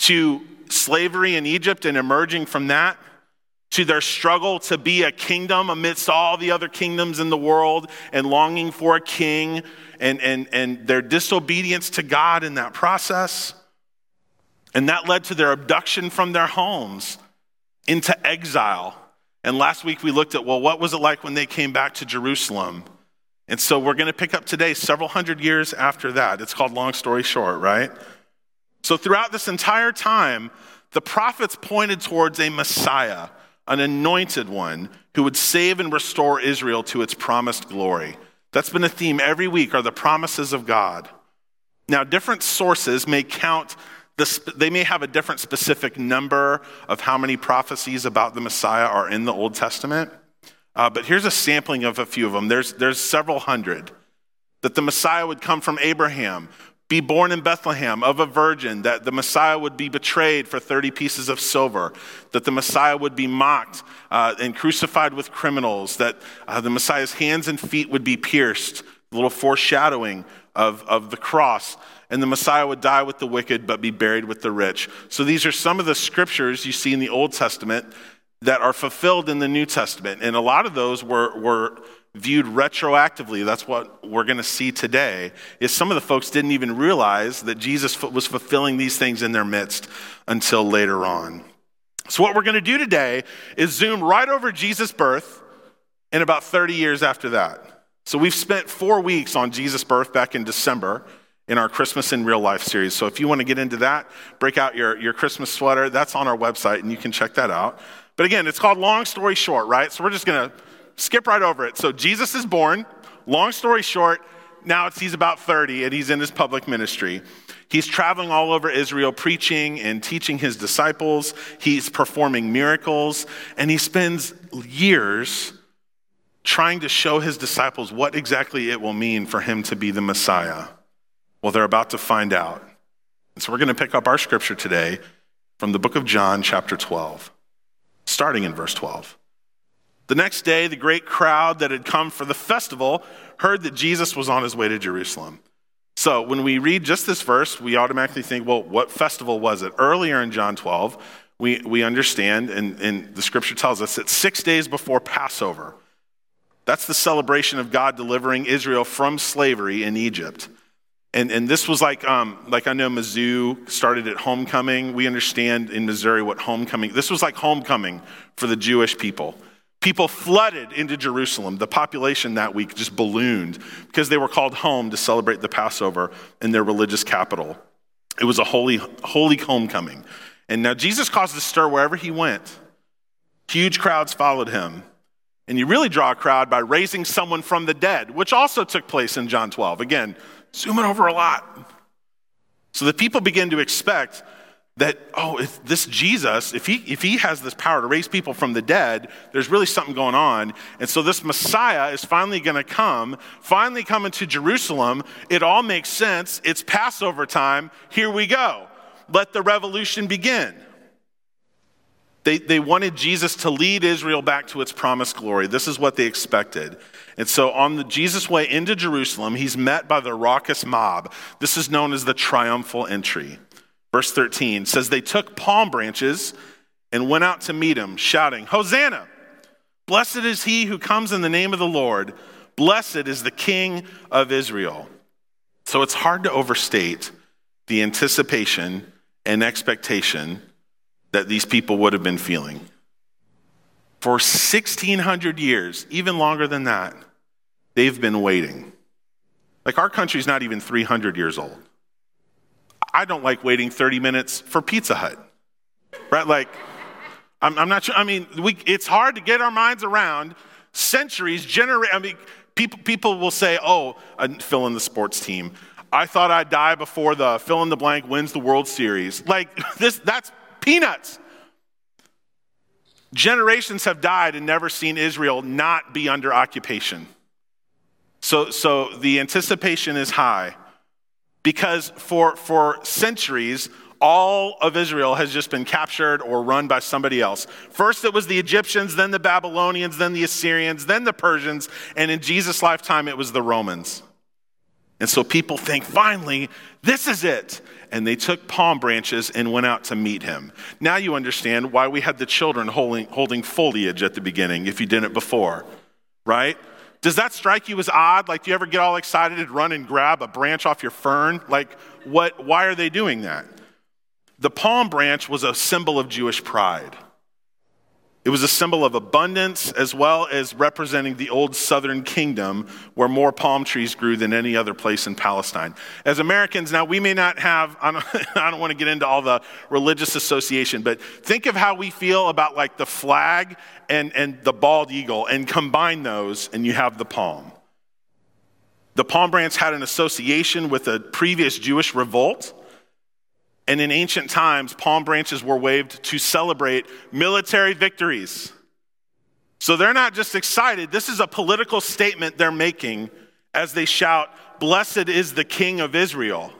to 0.00 0.42
slavery 0.68 1.34
in 1.34 1.46
Egypt 1.46 1.86
and 1.86 1.96
emerging 1.96 2.44
from 2.44 2.66
that, 2.66 2.98
to 3.70 3.86
their 3.86 4.02
struggle 4.02 4.58
to 4.58 4.76
be 4.76 5.02
a 5.02 5.10
kingdom 5.10 5.70
amidst 5.70 6.10
all 6.10 6.36
the 6.36 6.50
other 6.50 6.68
kingdoms 6.68 7.20
in 7.20 7.30
the 7.30 7.38
world 7.38 7.88
and 8.12 8.26
longing 8.26 8.70
for 8.70 8.96
a 8.96 9.00
king 9.00 9.62
and, 9.98 10.20
and, 10.20 10.46
and 10.52 10.86
their 10.86 11.00
disobedience 11.00 11.88
to 11.88 12.02
God 12.02 12.44
in 12.44 12.56
that 12.56 12.74
process. 12.74 13.54
And 14.74 14.90
that 14.90 15.08
led 15.08 15.24
to 15.24 15.34
their 15.34 15.52
abduction 15.52 16.10
from 16.10 16.32
their 16.32 16.48
homes 16.48 17.16
into 17.88 18.14
exile. 18.26 19.01
And 19.44 19.58
last 19.58 19.84
week 19.84 20.02
we 20.02 20.10
looked 20.10 20.34
at, 20.34 20.44
well, 20.44 20.60
what 20.60 20.78
was 20.78 20.92
it 20.92 20.98
like 20.98 21.24
when 21.24 21.34
they 21.34 21.46
came 21.46 21.72
back 21.72 21.94
to 21.94 22.06
Jerusalem? 22.06 22.84
And 23.48 23.60
so 23.60 23.78
we're 23.78 23.94
going 23.94 24.06
to 24.06 24.12
pick 24.12 24.34
up 24.34 24.44
today 24.44 24.72
several 24.72 25.08
hundred 25.08 25.40
years 25.40 25.74
after 25.74 26.12
that. 26.12 26.40
It's 26.40 26.54
called 26.54 26.72
Long 26.72 26.92
Story 26.92 27.22
Short, 27.22 27.60
right? 27.60 27.90
So 28.82 28.96
throughout 28.96 29.32
this 29.32 29.48
entire 29.48 29.92
time, 29.92 30.50
the 30.92 31.00
prophets 31.00 31.56
pointed 31.60 32.00
towards 32.00 32.38
a 32.38 32.48
Messiah 32.50 33.28
an 33.68 33.80
anointed 33.80 34.48
one 34.48 34.90
who 35.14 35.22
would 35.22 35.36
save 35.36 35.80
and 35.80 35.92
restore 35.92 36.40
Israel 36.40 36.82
to 36.82 37.02
its 37.02 37.14
promised 37.14 37.68
glory. 37.68 38.16
That's 38.52 38.70
been 38.70 38.84
a 38.84 38.88
theme 38.88 39.20
every 39.20 39.48
week 39.48 39.74
are 39.74 39.82
the 39.82 39.92
promises 39.92 40.52
of 40.52 40.66
God. 40.66 41.08
Now, 41.88 42.04
different 42.04 42.42
sources 42.42 43.06
may 43.06 43.22
count 43.22 43.76
the, 44.16 44.52
they 44.56 44.70
may 44.70 44.84
have 44.84 45.02
a 45.02 45.06
different 45.06 45.40
specific 45.40 45.98
number 45.98 46.60
of 46.88 47.00
how 47.00 47.16
many 47.16 47.36
prophecies 47.36 48.04
about 48.04 48.34
the 48.34 48.40
Messiah 48.40 48.86
are 48.86 49.08
in 49.08 49.24
the 49.24 49.32
Old 49.32 49.54
Testament. 49.54 50.10
Uh, 50.74 50.90
but 50.90 51.04
here's 51.04 51.24
a 51.24 51.30
sampling 51.30 51.84
of 51.84 51.98
a 51.98 52.06
few 52.06 52.26
of 52.26 52.32
them. 52.32 52.48
There's, 52.48 52.72
there's 52.74 52.98
several 52.98 53.38
hundred. 53.38 53.90
That 54.62 54.74
the 54.74 54.82
Messiah 54.82 55.26
would 55.26 55.40
come 55.40 55.60
from 55.60 55.78
Abraham, 55.80 56.48
be 56.88 57.00
born 57.00 57.32
in 57.32 57.40
Bethlehem 57.40 58.04
of 58.04 58.20
a 58.20 58.26
virgin, 58.26 58.82
that 58.82 59.04
the 59.04 59.12
Messiah 59.12 59.58
would 59.58 59.76
be 59.76 59.88
betrayed 59.88 60.46
for 60.46 60.60
30 60.60 60.90
pieces 60.90 61.28
of 61.28 61.40
silver, 61.40 61.92
that 62.32 62.44
the 62.44 62.50
Messiah 62.50 62.96
would 62.96 63.16
be 63.16 63.26
mocked 63.26 63.82
uh, 64.10 64.34
and 64.38 64.54
crucified 64.54 65.14
with 65.14 65.32
criminals, 65.32 65.96
that 65.96 66.16
uh, 66.46 66.60
the 66.60 66.70
Messiah's 66.70 67.14
hands 67.14 67.48
and 67.48 67.58
feet 67.58 67.88
would 67.88 68.04
be 68.04 68.16
pierced, 68.16 68.82
a 68.82 69.14
little 69.14 69.30
foreshadowing 69.30 70.24
of, 70.54 70.82
of 70.86 71.10
the 71.10 71.16
cross, 71.16 71.76
and 72.12 72.22
the 72.22 72.26
Messiah 72.26 72.66
would 72.66 72.82
die 72.82 73.02
with 73.02 73.18
the 73.18 73.26
wicked 73.26 73.66
but 73.66 73.80
be 73.80 73.90
buried 73.90 74.26
with 74.26 74.42
the 74.42 74.52
rich. 74.52 74.88
So 75.08 75.24
these 75.24 75.46
are 75.46 75.50
some 75.50 75.80
of 75.80 75.86
the 75.86 75.94
scriptures 75.94 76.66
you 76.66 76.70
see 76.72 76.92
in 76.92 77.00
the 77.00 77.08
Old 77.08 77.32
Testament 77.32 77.86
that 78.42 78.60
are 78.60 78.74
fulfilled 78.74 79.30
in 79.30 79.38
the 79.38 79.48
New 79.48 79.64
Testament. 79.64 80.20
And 80.22 80.36
a 80.36 80.40
lot 80.40 80.66
of 80.66 80.74
those 80.74 81.02
were, 81.02 81.34
were 81.40 81.78
viewed 82.14 82.44
retroactively, 82.44 83.46
that's 83.46 83.66
what 83.66 84.06
we're 84.06 84.24
going 84.24 84.36
to 84.36 84.42
see 84.42 84.70
today, 84.70 85.32
is 85.58 85.72
some 85.72 85.90
of 85.90 85.94
the 85.94 86.02
folks 86.02 86.28
didn't 86.28 86.50
even 86.50 86.76
realize 86.76 87.40
that 87.42 87.56
Jesus 87.56 88.00
was 88.02 88.26
fulfilling 88.26 88.76
these 88.76 88.98
things 88.98 89.22
in 89.22 89.32
their 89.32 89.44
midst 89.44 89.88
until 90.28 90.68
later 90.68 91.06
on. 91.06 91.42
So, 92.08 92.22
what 92.22 92.34
we're 92.34 92.42
going 92.42 92.54
to 92.54 92.60
do 92.60 92.76
today 92.76 93.22
is 93.56 93.70
zoom 93.70 94.02
right 94.02 94.28
over 94.28 94.52
Jesus' 94.52 94.92
birth 94.92 95.40
and 96.10 96.22
about 96.22 96.44
30 96.44 96.74
years 96.74 97.02
after 97.02 97.30
that. 97.30 97.84
So, 98.04 98.18
we've 98.18 98.34
spent 98.34 98.68
four 98.68 99.00
weeks 99.00 99.34
on 99.34 99.50
Jesus' 99.50 99.84
birth 99.84 100.12
back 100.12 100.34
in 100.34 100.44
December 100.44 101.06
in 101.48 101.58
our 101.58 101.68
Christmas 101.68 102.12
in 102.12 102.24
Real 102.24 102.40
Life 102.40 102.62
series. 102.62 102.94
So, 102.94 103.06
if 103.06 103.20
you 103.20 103.28
want 103.28 103.40
to 103.40 103.44
get 103.44 103.58
into 103.58 103.76
that, 103.78 104.08
break 104.38 104.58
out 104.58 104.76
your, 104.76 104.98
your 104.98 105.12
Christmas 105.12 105.52
sweater, 105.52 105.90
that's 105.90 106.14
on 106.14 106.28
our 106.28 106.36
website 106.36 106.80
and 106.80 106.90
you 106.90 106.96
can 106.96 107.12
check 107.12 107.34
that 107.34 107.50
out. 107.50 107.80
But 108.16 108.26
again, 108.26 108.46
it's 108.46 108.58
called 108.58 108.78
Long 108.78 109.04
Story 109.04 109.34
Short, 109.34 109.66
right? 109.66 109.90
So, 109.92 110.04
we're 110.04 110.10
just 110.10 110.26
going 110.26 110.50
to 110.50 110.56
skip 110.96 111.26
right 111.26 111.42
over 111.42 111.66
it. 111.66 111.76
So 111.76 111.92
Jesus 111.92 112.34
is 112.34 112.46
born. 112.46 112.86
Long 113.26 113.52
story 113.52 113.82
short, 113.82 114.20
now 114.64 114.90
he's 114.90 115.14
about 115.14 115.40
30 115.40 115.84
and 115.84 115.92
he's 115.92 116.10
in 116.10 116.20
his 116.20 116.30
public 116.30 116.68
ministry. 116.68 117.22
He's 117.68 117.86
traveling 117.86 118.30
all 118.30 118.52
over 118.52 118.68
Israel 118.70 119.12
preaching 119.12 119.80
and 119.80 120.02
teaching 120.02 120.38
his 120.38 120.56
disciples. 120.56 121.34
He's 121.60 121.88
performing 121.88 122.52
miracles 122.52 123.26
and 123.56 123.70
he 123.70 123.78
spends 123.78 124.34
years 124.66 125.52
trying 126.44 126.80
to 126.80 126.88
show 126.88 127.20
his 127.20 127.38
disciples 127.38 127.92
what 127.92 128.14
exactly 128.14 128.70
it 128.70 128.80
will 128.80 128.92
mean 128.92 129.26
for 129.26 129.40
him 129.40 129.62
to 129.62 129.76
be 129.76 129.90
the 129.92 130.00
Messiah. 130.00 130.66
Well, 131.42 131.52
they're 131.52 131.64
about 131.64 131.90
to 131.90 131.98
find 131.98 132.32
out. 132.32 132.62
And 133.34 133.42
so 133.42 133.50
we're 133.52 133.58
going 133.58 133.68
to 133.68 133.74
pick 133.74 133.94
up 133.94 134.06
our 134.06 134.18
scripture 134.18 134.54
today 134.54 135.00
from 135.58 135.72
the 135.72 135.78
book 135.78 135.96
of 135.96 136.04
John, 136.04 136.42
chapter 136.42 136.76
12, 136.76 137.32
starting 138.04 138.44
in 138.44 138.54
verse 138.54 138.74
12. 138.74 139.18
The 140.06 140.14
next 140.14 140.42
day, 140.42 140.66
the 140.66 140.76
great 140.76 141.06
crowd 141.06 141.58
that 141.60 141.70
had 141.70 141.84
come 141.84 142.10
for 142.10 142.24
the 142.24 142.34
festival 142.34 143.02
heard 143.38 143.62
that 143.62 143.74
Jesus 143.74 144.14
was 144.14 144.28
on 144.28 144.42
his 144.42 144.54
way 144.54 144.68
to 144.68 144.78
Jerusalem. 144.78 145.40
So 145.96 146.22
when 146.22 146.42
we 146.42 146.58
read 146.58 146.84
just 146.84 147.06
this 147.06 147.22
verse, 147.22 147.60
we 147.60 147.76
automatically 147.76 148.22
think, 148.22 148.46
well, 148.46 148.62
what 148.62 148.90
festival 148.90 149.40
was 149.40 149.62
it? 149.62 149.72
Earlier 149.78 150.22
in 150.22 150.30
John 150.30 150.56
12, 150.56 150.96
we, 151.38 151.60
we 151.62 151.82
understand, 151.82 152.50
and, 152.50 152.80
and 152.80 153.14
the 153.14 153.22
scripture 153.22 153.54
tells 153.54 153.82
us 153.82 153.96
that 153.96 154.08
six 154.08 154.42
days 154.42 154.68
before 154.68 155.00
Passover, 155.00 155.74
that's 156.64 156.86
the 156.86 156.94
celebration 156.94 157.58
of 157.58 157.70
God 157.70 157.96
delivering 157.96 158.46
Israel 158.46 158.84
from 158.84 159.18
slavery 159.18 159.82
in 159.82 159.96
Egypt. 159.96 160.48
And, 161.14 161.30
and 161.30 161.46
this 161.46 161.68
was 161.68 161.82
like, 161.82 162.08
um, 162.08 162.38
like 162.48 162.66
I 162.66 162.72
know 162.72 162.88
Mizzou 162.88 163.68
started 163.68 164.08
at 164.08 164.16
homecoming. 164.16 164.94
We 164.94 165.06
understand 165.06 165.70
in 165.70 165.84
Missouri 165.84 166.22
what 166.22 166.38
homecoming, 166.38 166.92
this 166.94 167.10
was 167.10 167.22
like 167.22 167.36
homecoming 167.36 168.00
for 168.36 168.46
the 168.46 168.56
Jewish 168.56 168.96
people. 168.96 169.34
People 169.80 170.08
flooded 170.08 170.72
into 170.72 170.96
Jerusalem. 170.96 171.58
The 171.58 171.66
population 171.66 172.34
that 172.34 172.54
week 172.54 172.74
just 172.74 172.96
ballooned 172.96 173.58
because 173.88 174.08
they 174.08 174.16
were 174.16 174.28
called 174.28 174.54
home 174.54 174.90
to 174.90 174.96
celebrate 174.96 175.40
the 175.40 175.48
Passover 175.48 176.12
in 176.40 176.50
their 176.50 176.64
religious 176.64 177.04
capital. 177.04 177.58
It 178.20 178.24
was 178.24 178.38
a 178.38 178.44
holy, 178.44 178.76
holy 179.02 179.36
homecoming. 179.36 180.04
And 180.48 180.62
now 180.62 180.74
Jesus 180.74 181.08
caused 181.08 181.36
a 181.36 181.40
stir 181.40 181.68
wherever 181.68 181.96
he 181.96 182.10
went. 182.10 182.58
Huge 183.48 183.80
crowds 183.80 184.14
followed 184.14 184.48
him. 184.48 184.82
And 185.48 185.58
you 185.58 185.66
really 185.66 185.88
draw 185.88 186.12
a 186.12 186.14
crowd 186.14 186.48
by 186.48 186.60
raising 186.60 187.04
someone 187.04 187.42
from 187.42 187.66
the 187.66 187.74
dead, 187.74 188.10
which 188.12 188.32
also 188.32 188.64
took 188.64 188.86
place 188.86 189.16
in 189.16 189.28
John 189.28 189.50
12. 189.50 189.80
Again, 189.80 190.16
zooming 190.54 190.84
over 190.84 191.06
a 191.06 191.12
lot. 191.12 191.76
So 192.72 192.84
the 192.84 192.94
people 192.94 193.20
begin 193.20 193.50
to 193.50 193.58
expect 193.58 194.22
that, 194.78 194.98
oh, 195.12 195.38
if 195.38 195.62
this 195.64 195.84
Jesus, 195.84 196.54
if 196.54 196.66
he, 196.66 196.76
if 196.86 197.02
he 197.02 197.18
has 197.18 197.42
this 197.42 197.52
power 197.54 197.82
to 197.82 197.86
raise 197.86 198.08
people 198.08 198.32
from 198.32 198.54
the 198.54 198.62
dead, 198.62 199.08
there's 199.32 199.50
really 199.50 199.66
something 199.66 199.94
going 199.94 200.14
on. 200.14 200.54
And 200.80 200.88
so 200.88 201.02
this 201.02 201.22
Messiah 201.22 201.92
is 201.92 202.04
finally 202.04 202.40
going 202.40 202.56
to 202.56 202.64
come, 202.64 203.18
finally 203.42 203.84
coming 203.84 204.12
to 204.12 204.26
Jerusalem. 204.26 205.02
It 205.28 205.42
all 205.42 205.62
makes 205.62 205.90
sense. 205.90 206.40
It's 206.42 206.62
Passover 206.62 207.26
time. 207.26 207.70
Here 207.90 208.10
we 208.10 208.26
go. 208.26 208.66
Let 209.12 209.34
the 209.34 209.42
revolution 209.42 210.06
begin. 210.06 210.54
They, 212.24 212.38
they 212.38 212.60
wanted 212.60 212.96
Jesus 212.96 213.36
to 213.36 213.50
lead 213.50 213.84
Israel 213.84 214.22
back 214.22 214.46
to 214.48 214.60
its 214.60 214.72
promised 214.72 215.16
glory. 215.16 215.48
This 215.48 215.68
is 215.68 215.78
what 215.78 215.96
they 215.96 216.06
expected. 216.06 216.78
And 217.16 217.28
so, 217.28 217.50
on 217.50 217.76
the 217.76 217.84
Jesus 217.84 218.30
way 218.30 218.48
into 218.48 218.74
Jerusalem, 218.74 219.34
he's 219.34 219.56
met 219.56 219.86
by 219.86 220.00
the 220.00 220.14
raucous 220.14 220.64
mob. 220.64 221.12
This 221.40 221.56
is 221.56 221.70
known 221.70 221.92
as 221.92 222.04
the 222.04 222.14
triumphal 222.14 222.86
entry. 222.86 223.38
Verse 223.92 224.12
13 224.12 224.64
says, 224.64 224.88
They 224.88 225.02
took 225.02 225.36
palm 225.36 225.70
branches 225.70 226.32
and 226.90 227.10
went 227.10 227.24
out 227.24 227.42
to 227.42 227.52
meet 227.52 227.76
him, 227.76 227.96
shouting, 227.96 228.46
Hosanna! 228.46 229.06
Blessed 229.86 230.18
is 230.18 230.44
he 230.44 230.64
who 230.64 230.78
comes 230.78 231.12
in 231.12 231.20
the 231.20 231.28
name 231.28 231.52
of 231.52 231.58
the 231.58 231.66
Lord. 231.66 232.14
Blessed 232.56 233.08
is 233.08 233.22
the 233.22 233.30
King 233.30 233.84
of 234.10 234.32
Israel. 234.32 234.88
So, 235.66 235.82
it's 235.82 235.94
hard 235.94 236.24
to 236.24 236.32
overstate 236.32 237.10
the 237.66 237.82
anticipation 237.82 238.90
and 239.26 239.42
expectation 239.42 240.40
that 241.12 241.28
these 241.28 241.44
people 241.44 241.78
would 241.78 241.92
have 241.92 242.02
been 242.02 242.18
feeling. 242.18 242.60
For 244.02 244.14
1,600 244.14 245.38
years, 245.38 245.86
even 245.88 246.18
longer 246.18 246.48
than 246.48 246.64
that, 246.64 246.92
they've 247.76 248.00
been 248.00 248.20
waiting. 248.20 248.72
Like 249.64 249.78
our 249.78 249.88
country's 249.88 250.26
not 250.26 250.42
even 250.42 250.58
300 250.58 251.16
years 251.16 251.38
old. 251.38 251.56
I 252.92 253.04
don't 253.04 253.22
like 253.22 253.44
waiting 253.44 253.70
30 253.70 254.00
minutes 254.00 254.40
for 254.40 254.60
Pizza 254.60 254.96
Hut, 254.96 255.24
right? 256.10 256.26
Like, 256.26 256.48
I'm, 257.40 257.56
I'm 257.56 257.68
not 257.68 257.84
sure. 257.84 257.94
I 257.94 258.02
mean, 258.02 258.26
we, 258.42 258.58
it's 258.66 258.88
hard 258.88 259.14
to 259.14 259.20
get 259.20 259.40
our 259.40 259.52
minds 259.52 259.84
around 259.84 260.34
centuries, 260.72 261.44
generate. 261.44 261.94
I 261.94 262.00
mean, 262.00 262.16
people, 262.56 262.80
people 262.82 263.20
will 263.20 263.30
say, 263.30 263.56
oh, 263.62 263.94
uh, 264.18 264.26
fill 264.40 264.66
in 264.66 264.74
the 264.74 264.80
sports 264.80 265.24
team. 265.24 265.52
I 265.92 266.06
thought 266.06 266.32
I'd 266.32 266.50
die 266.50 266.74
before 266.74 267.14
the 267.14 267.38
fill 267.38 267.62
in 267.62 267.68
the 267.68 267.76
blank 267.76 268.08
wins 268.08 268.32
the 268.32 268.40
World 268.40 268.66
Series. 268.66 269.24
Like, 269.28 269.56
this, 269.78 270.00
that's 270.00 270.32
peanuts. 270.60 271.20
Generations 273.14 273.84
have 273.84 274.00
died 274.00 274.34
and 274.34 274.46
never 274.46 274.68
seen 274.68 274.96
Israel 274.96 275.42
not 275.42 275.92
be 275.92 276.08
under 276.08 276.32
occupation. 276.32 277.06
So, 278.20 278.50
so 278.50 278.96
the 278.96 279.20
anticipation 279.20 279.96
is 279.96 280.10
high 280.10 280.56
because 281.42 281.92
for, 281.96 282.36
for 282.36 282.78
centuries, 282.84 283.68
all 284.00 284.56
of 284.60 284.76
Israel 284.76 285.14
has 285.14 285.32
just 285.32 285.50
been 285.50 285.64
captured 285.64 286.22
or 286.22 286.42
run 286.42 286.68
by 286.68 286.78
somebody 286.78 287.20
else. 287.20 287.46
First, 287.70 288.04
it 288.04 288.14
was 288.14 288.26
the 288.26 288.38
Egyptians, 288.38 288.96
then 288.96 289.10
the 289.10 289.20
Babylonians, 289.20 289.98
then 289.98 290.12
the 290.12 290.24
Assyrians, 290.24 290.86
then 290.86 291.04
the 291.04 291.12
Persians, 291.12 291.68
and 291.96 292.10
in 292.10 292.20
Jesus' 292.20 292.62
lifetime, 292.62 293.08
it 293.08 293.16
was 293.16 293.32
the 293.32 293.42
Romans. 293.42 294.02
And 295.02 295.10
so 295.10 295.24
people 295.24 295.58
think, 295.58 295.82
finally, 295.82 296.48
this 296.82 297.08
is 297.08 297.24
it. 297.24 297.60
And 297.90 298.06
they 298.06 298.14
took 298.14 298.46
palm 298.46 298.78
branches 298.78 299.30
and 299.30 299.52
went 299.52 299.66
out 299.66 299.82
to 299.86 299.96
meet 299.96 300.22
him. 300.22 300.52
Now 300.78 300.94
you 300.94 301.16
understand 301.16 301.72
why 301.72 301.88
we 301.88 302.00
had 302.00 302.18
the 302.18 302.24
children 302.24 302.68
holding, 302.68 303.06
holding 303.08 303.42
foliage 303.42 304.04
at 304.04 304.14
the 304.14 304.20
beginning 304.20 304.68
if 304.68 304.80
you 304.80 304.86
didn't 304.86 305.12
before, 305.12 305.64
right? 306.24 306.56
Does 307.00 307.16
that 307.16 307.32
strike 307.32 307.68
you 307.68 307.80
as 307.80 307.88
odd? 307.88 308.28
Like, 308.28 308.44
do 308.44 308.52
you 308.52 308.54
ever 308.54 308.64
get 308.64 308.78
all 308.78 308.94
excited 308.94 309.40
and 309.40 309.50
run 309.50 309.72
and 309.72 309.88
grab 309.88 310.22
a 310.22 310.28
branch 310.28 310.66
off 310.66 310.84
your 310.84 310.92
fern? 310.92 311.40
Like, 311.48 311.72
what, 312.04 312.44
why 312.44 312.66
are 312.66 312.76
they 312.76 312.88
doing 312.88 313.22
that? 313.22 313.44
The 314.38 314.50
palm 314.50 314.88
branch 314.88 315.28
was 315.28 315.42
a 315.42 315.52
symbol 315.52 315.98
of 315.98 316.08
Jewish 316.08 316.44
pride. 316.44 316.96
It 318.24 318.30
was 318.30 318.44
a 318.44 318.48
symbol 318.48 318.84
of 318.84 318.94
abundance 318.94 319.72
as 319.72 319.96
well 319.96 320.28
as 320.30 320.54
representing 320.54 321.16
the 321.16 321.30
old 321.30 321.56
southern 321.56 322.04
kingdom 322.04 322.68
where 322.94 323.08
more 323.08 323.32
palm 323.32 323.64
trees 323.64 323.96
grew 323.96 324.16
than 324.16 324.32
any 324.32 324.54
other 324.54 324.74
place 324.74 325.08
in 325.08 325.16
Palestine. 325.16 325.74
As 326.04 326.20
Americans, 326.20 326.70
now 326.70 326.84
we 326.84 327.00
may 327.00 327.14
not 327.14 327.40
have, 327.40 327.76
I 327.82 327.90
don't, 327.90 328.36
I 328.36 328.50
don't, 328.50 328.60
want 328.60 328.70
to 328.70 328.76
get 328.76 328.86
into 328.86 329.04
all 329.04 329.22
the 329.22 329.42
religious 329.70 330.14
association, 330.14 330.82
but 330.82 331.02
think 331.02 331.46
of 331.46 331.56
how 331.56 331.74
we 331.74 331.90
feel 331.90 332.28
about 332.28 332.56
like 332.56 332.76
the 332.76 332.86
flag 332.86 333.56
and, 333.88 334.14
and 334.14 334.40
the 334.44 334.52
bald 334.52 334.92
eagle 334.92 335.26
and 335.26 335.48
combine 335.48 336.04
those 336.04 336.48
and 336.52 336.64
you 336.64 336.74
have 336.74 336.98
the 336.98 337.04
palm. 337.04 337.50
The 338.94 339.04
palm 339.04 339.32
branch 339.32 339.56
had 339.56 339.74
an 339.74 339.82
association 339.82 340.68
with 340.68 340.86
a 340.86 341.00
previous 341.00 341.58
Jewish 341.58 341.92
revolt 341.92 342.54
and 343.72 343.80
in 343.80 343.90
ancient 343.90 344.28
times, 344.28 344.74
palm 344.74 345.02
branches 345.02 345.42
were 345.42 345.56
waved 345.56 346.02
to 346.02 346.18
celebrate 346.18 346.84
military 347.10 347.72
victories. 347.72 348.52
So 349.60 349.78
they're 349.78 349.94
not 349.94 350.12
just 350.12 350.34
excited, 350.34 350.92
this 350.92 351.08
is 351.08 351.20
a 351.20 351.26
political 351.26 351.80
statement 351.80 352.36
they're 352.36 352.52
making 352.52 353.08
as 353.54 353.72
they 353.72 353.86
shout, 353.86 354.28
Blessed 354.60 355.08
is 355.08 355.32
the 355.32 355.44
King 355.44 355.80
of 355.80 355.94
Israel. 355.94 356.52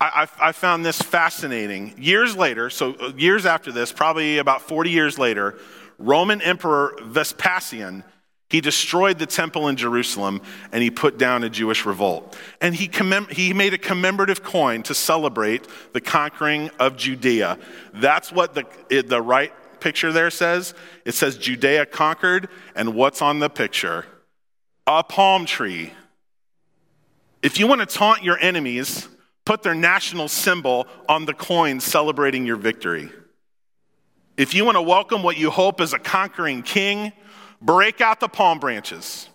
I, 0.00 0.26
I, 0.40 0.48
I, 0.48 0.52
found 0.52 0.84
this 0.84 1.00
fascinating. 1.00 1.94
Years 1.98 2.36
later, 2.36 2.68
so 2.68 2.94
uh, 2.94 3.12
years 3.16 3.46
after 3.46 3.70
this, 3.70 3.92
probably 3.92 4.38
about 4.38 4.60
40 4.60 4.90
years 4.90 5.20
later, 5.20 5.56
Roman 5.98 6.42
Emperor 6.42 6.98
Vespasian 7.00 8.02
he 8.54 8.60
destroyed 8.60 9.18
the 9.18 9.26
temple 9.26 9.66
in 9.66 9.74
Jerusalem 9.74 10.40
and 10.70 10.80
he 10.80 10.88
put 10.88 11.18
down 11.18 11.42
a 11.42 11.50
Jewish 11.50 11.84
revolt. 11.84 12.38
And 12.60 12.72
he, 12.72 12.86
commem- 12.86 13.28
he 13.28 13.52
made 13.52 13.74
a 13.74 13.78
commemorative 13.78 14.44
coin 14.44 14.84
to 14.84 14.94
celebrate 14.94 15.66
the 15.92 16.00
conquering 16.00 16.70
of 16.78 16.96
Judea. 16.96 17.58
That's 17.94 18.30
what 18.30 18.54
the, 18.54 18.64
the 19.02 19.20
right 19.20 19.52
picture 19.80 20.12
there 20.12 20.30
says. 20.30 20.72
It 21.04 21.14
says 21.14 21.36
Judea 21.36 21.86
conquered, 21.86 22.48
and 22.76 22.94
what's 22.94 23.20
on 23.20 23.40
the 23.40 23.50
picture? 23.50 24.06
A 24.86 25.02
palm 25.02 25.46
tree. 25.46 25.92
If 27.42 27.58
you 27.58 27.66
want 27.66 27.80
to 27.80 27.86
taunt 27.86 28.22
your 28.22 28.38
enemies, 28.38 29.08
put 29.44 29.64
their 29.64 29.74
national 29.74 30.28
symbol 30.28 30.86
on 31.08 31.24
the 31.24 31.34
coin 31.34 31.80
celebrating 31.80 32.46
your 32.46 32.54
victory. 32.54 33.10
If 34.36 34.54
you 34.54 34.64
want 34.64 34.76
to 34.76 34.82
welcome 34.82 35.24
what 35.24 35.36
you 35.38 35.50
hope 35.50 35.80
is 35.80 35.92
a 35.92 35.98
conquering 35.98 36.62
king, 36.62 37.12
break 37.64 38.00
out 38.00 38.20
the 38.20 38.28
palm 38.28 38.58
branches. 38.58 39.28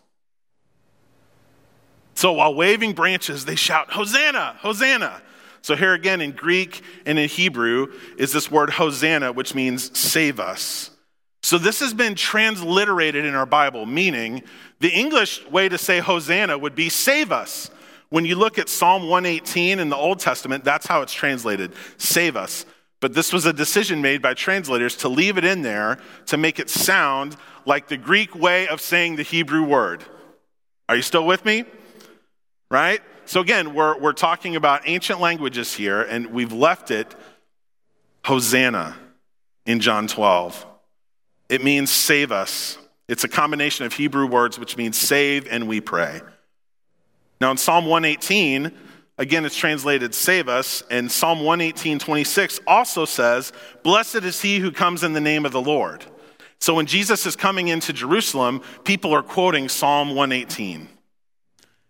So 2.16 2.34
while 2.34 2.54
waving 2.54 2.94
branches, 2.94 3.46
they 3.46 3.56
shout, 3.56 3.92
Hosanna, 3.92 4.58
Hosanna. 4.60 5.22
So 5.62 5.76
here 5.76 5.94
again 5.94 6.22
in 6.22 6.32
Greek 6.32 6.82
and 7.06 7.18
in 7.18 7.30
Hebrew 7.30 7.94
is 8.18 8.32
this 8.32 8.52
word 8.52 8.70
Hosanna, 8.70 9.32
which 9.32 9.56
means 9.56 9.98
save 9.98 10.40
us. 10.40 10.92
So 11.42 11.58
this 11.58 11.80
has 11.80 11.94
been 11.94 12.16
transliterated 12.16 13.26
in 13.26 13.34
our 13.34 13.46
Bible, 13.46 13.86
meaning 13.86 14.44
the 14.80 14.90
English 14.90 15.46
way 15.48 15.70
to 15.70 15.78
say 15.78 16.00
Hosanna 16.00 16.58
would 16.58 16.76
be 16.76 16.90
save 16.90 17.32
us. 17.32 17.72
When 18.10 18.26
you 18.26 18.36
look 18.36 18.58
at 18.58 18.70
Psalm 18.70 19.04
118 19.04 19.80
in 19.80 19.90
the 19.90 19.96
Old 19.96 20.20
Testament, 20.20 20.64
that's 20.64 20.88
how 20.88 21.02
it's 21.02 21.14
translated 21.14 21.72
save 21.98 22.36
us. 22.36 22.66
But 23.00 23.14
this 23.14 23.32
was 23.32 23.46
a 23.46 23.54
decision 23.54 24.02
made 24.02 24.22
by 24.22 24.34
translators 24.34 24.98
to 24.98 25.10
leave 25.10 25.38
it 25.38 25.46
in 25.46 25.62
there 25.62 26.00
to 26.26 26.38
make 26.38 26.60
it 26.60 26.70
sound 26.70 27.38
like 27.70 27.88
the 27.88 27.98
Greek 27.98 28.36
way 28.36 28.68
of 28.68 28.82
saying 28.82 29.16
the 29.16 29.24
Hebrew 29.24 29.64
word. 29.64 30.04
Are 30.90 30.96
you 30.96 31.04
still 31.04 31.26
with 31.26 31.46
me? 31.46 31.66
Right? 32.72 33.02
So, 33.26 33.42
again, 33.42 33.76
we're, 33.76 33.98
we're 34.00 34.14
talking 34.14 34.56
about 34.56 34.82
ancient 34.86 35.22
languages 35.22 35.74
here, 35.74 36.02
and 36.02 36.28
we've 36.28 36.52
left 36.52 36.90
it 36.90 37.16
Hosanna 38.26 38.98
in 39.68 39.80
John 39.80 40.08
12. 40.08 40.66
It 41.48 41.64
means 41.64 41.92
save 41.92 42.32
us. 42.32 42.80
It's 43.08 43.24
a 43.24 43.28
combination 43.28 43.86
of 43.86 43.94
Hebrew 43.94 44.26
words 44.26 44.60
which 44.60 44.76
means 44.76 44.98
save 44.98 45.48
and 45.50 45.68
we 45.68 45.80
pray. 45.80 46.22
Now, 47.40 47.52
in 47.52 47.58
Psalm 47.58 47.86
118, 47.86 48.72
Again, 49.20 49.44
it's 49.44 49.58
translated 49.58 50.16
save 50.16 50.48
us. 50.48 50.82
And 50.90 51.12
Psalm 51.12 51.42
118, 51.42 52.00
26 52.00 52.62
also 52.66 53.04
says, 53.04 53.52
Blessed 53.84 54.24
is 54.24 54.42
he 54.42 54.60
who 54.60 54.72
comes 54.72 55.04
in 55.04 55.12
the 55.12 55.20
name 55.20 55.46
of 55.46 55.52
the 55.52 55.62
Lord. 55.62 56.06
So 56.60 56.74
when 56.74 56.86
Jesus 56.86 57.26
is 57.26 57.36
coming 57.36 57.70
into 57.70 57.94
Jerusalem, 57.94 58.62
people 58.84 59.14
are 59.14 59.24
quoting 59.24 59.70
Psalm 59.70 60.10
118. 60.10 60.90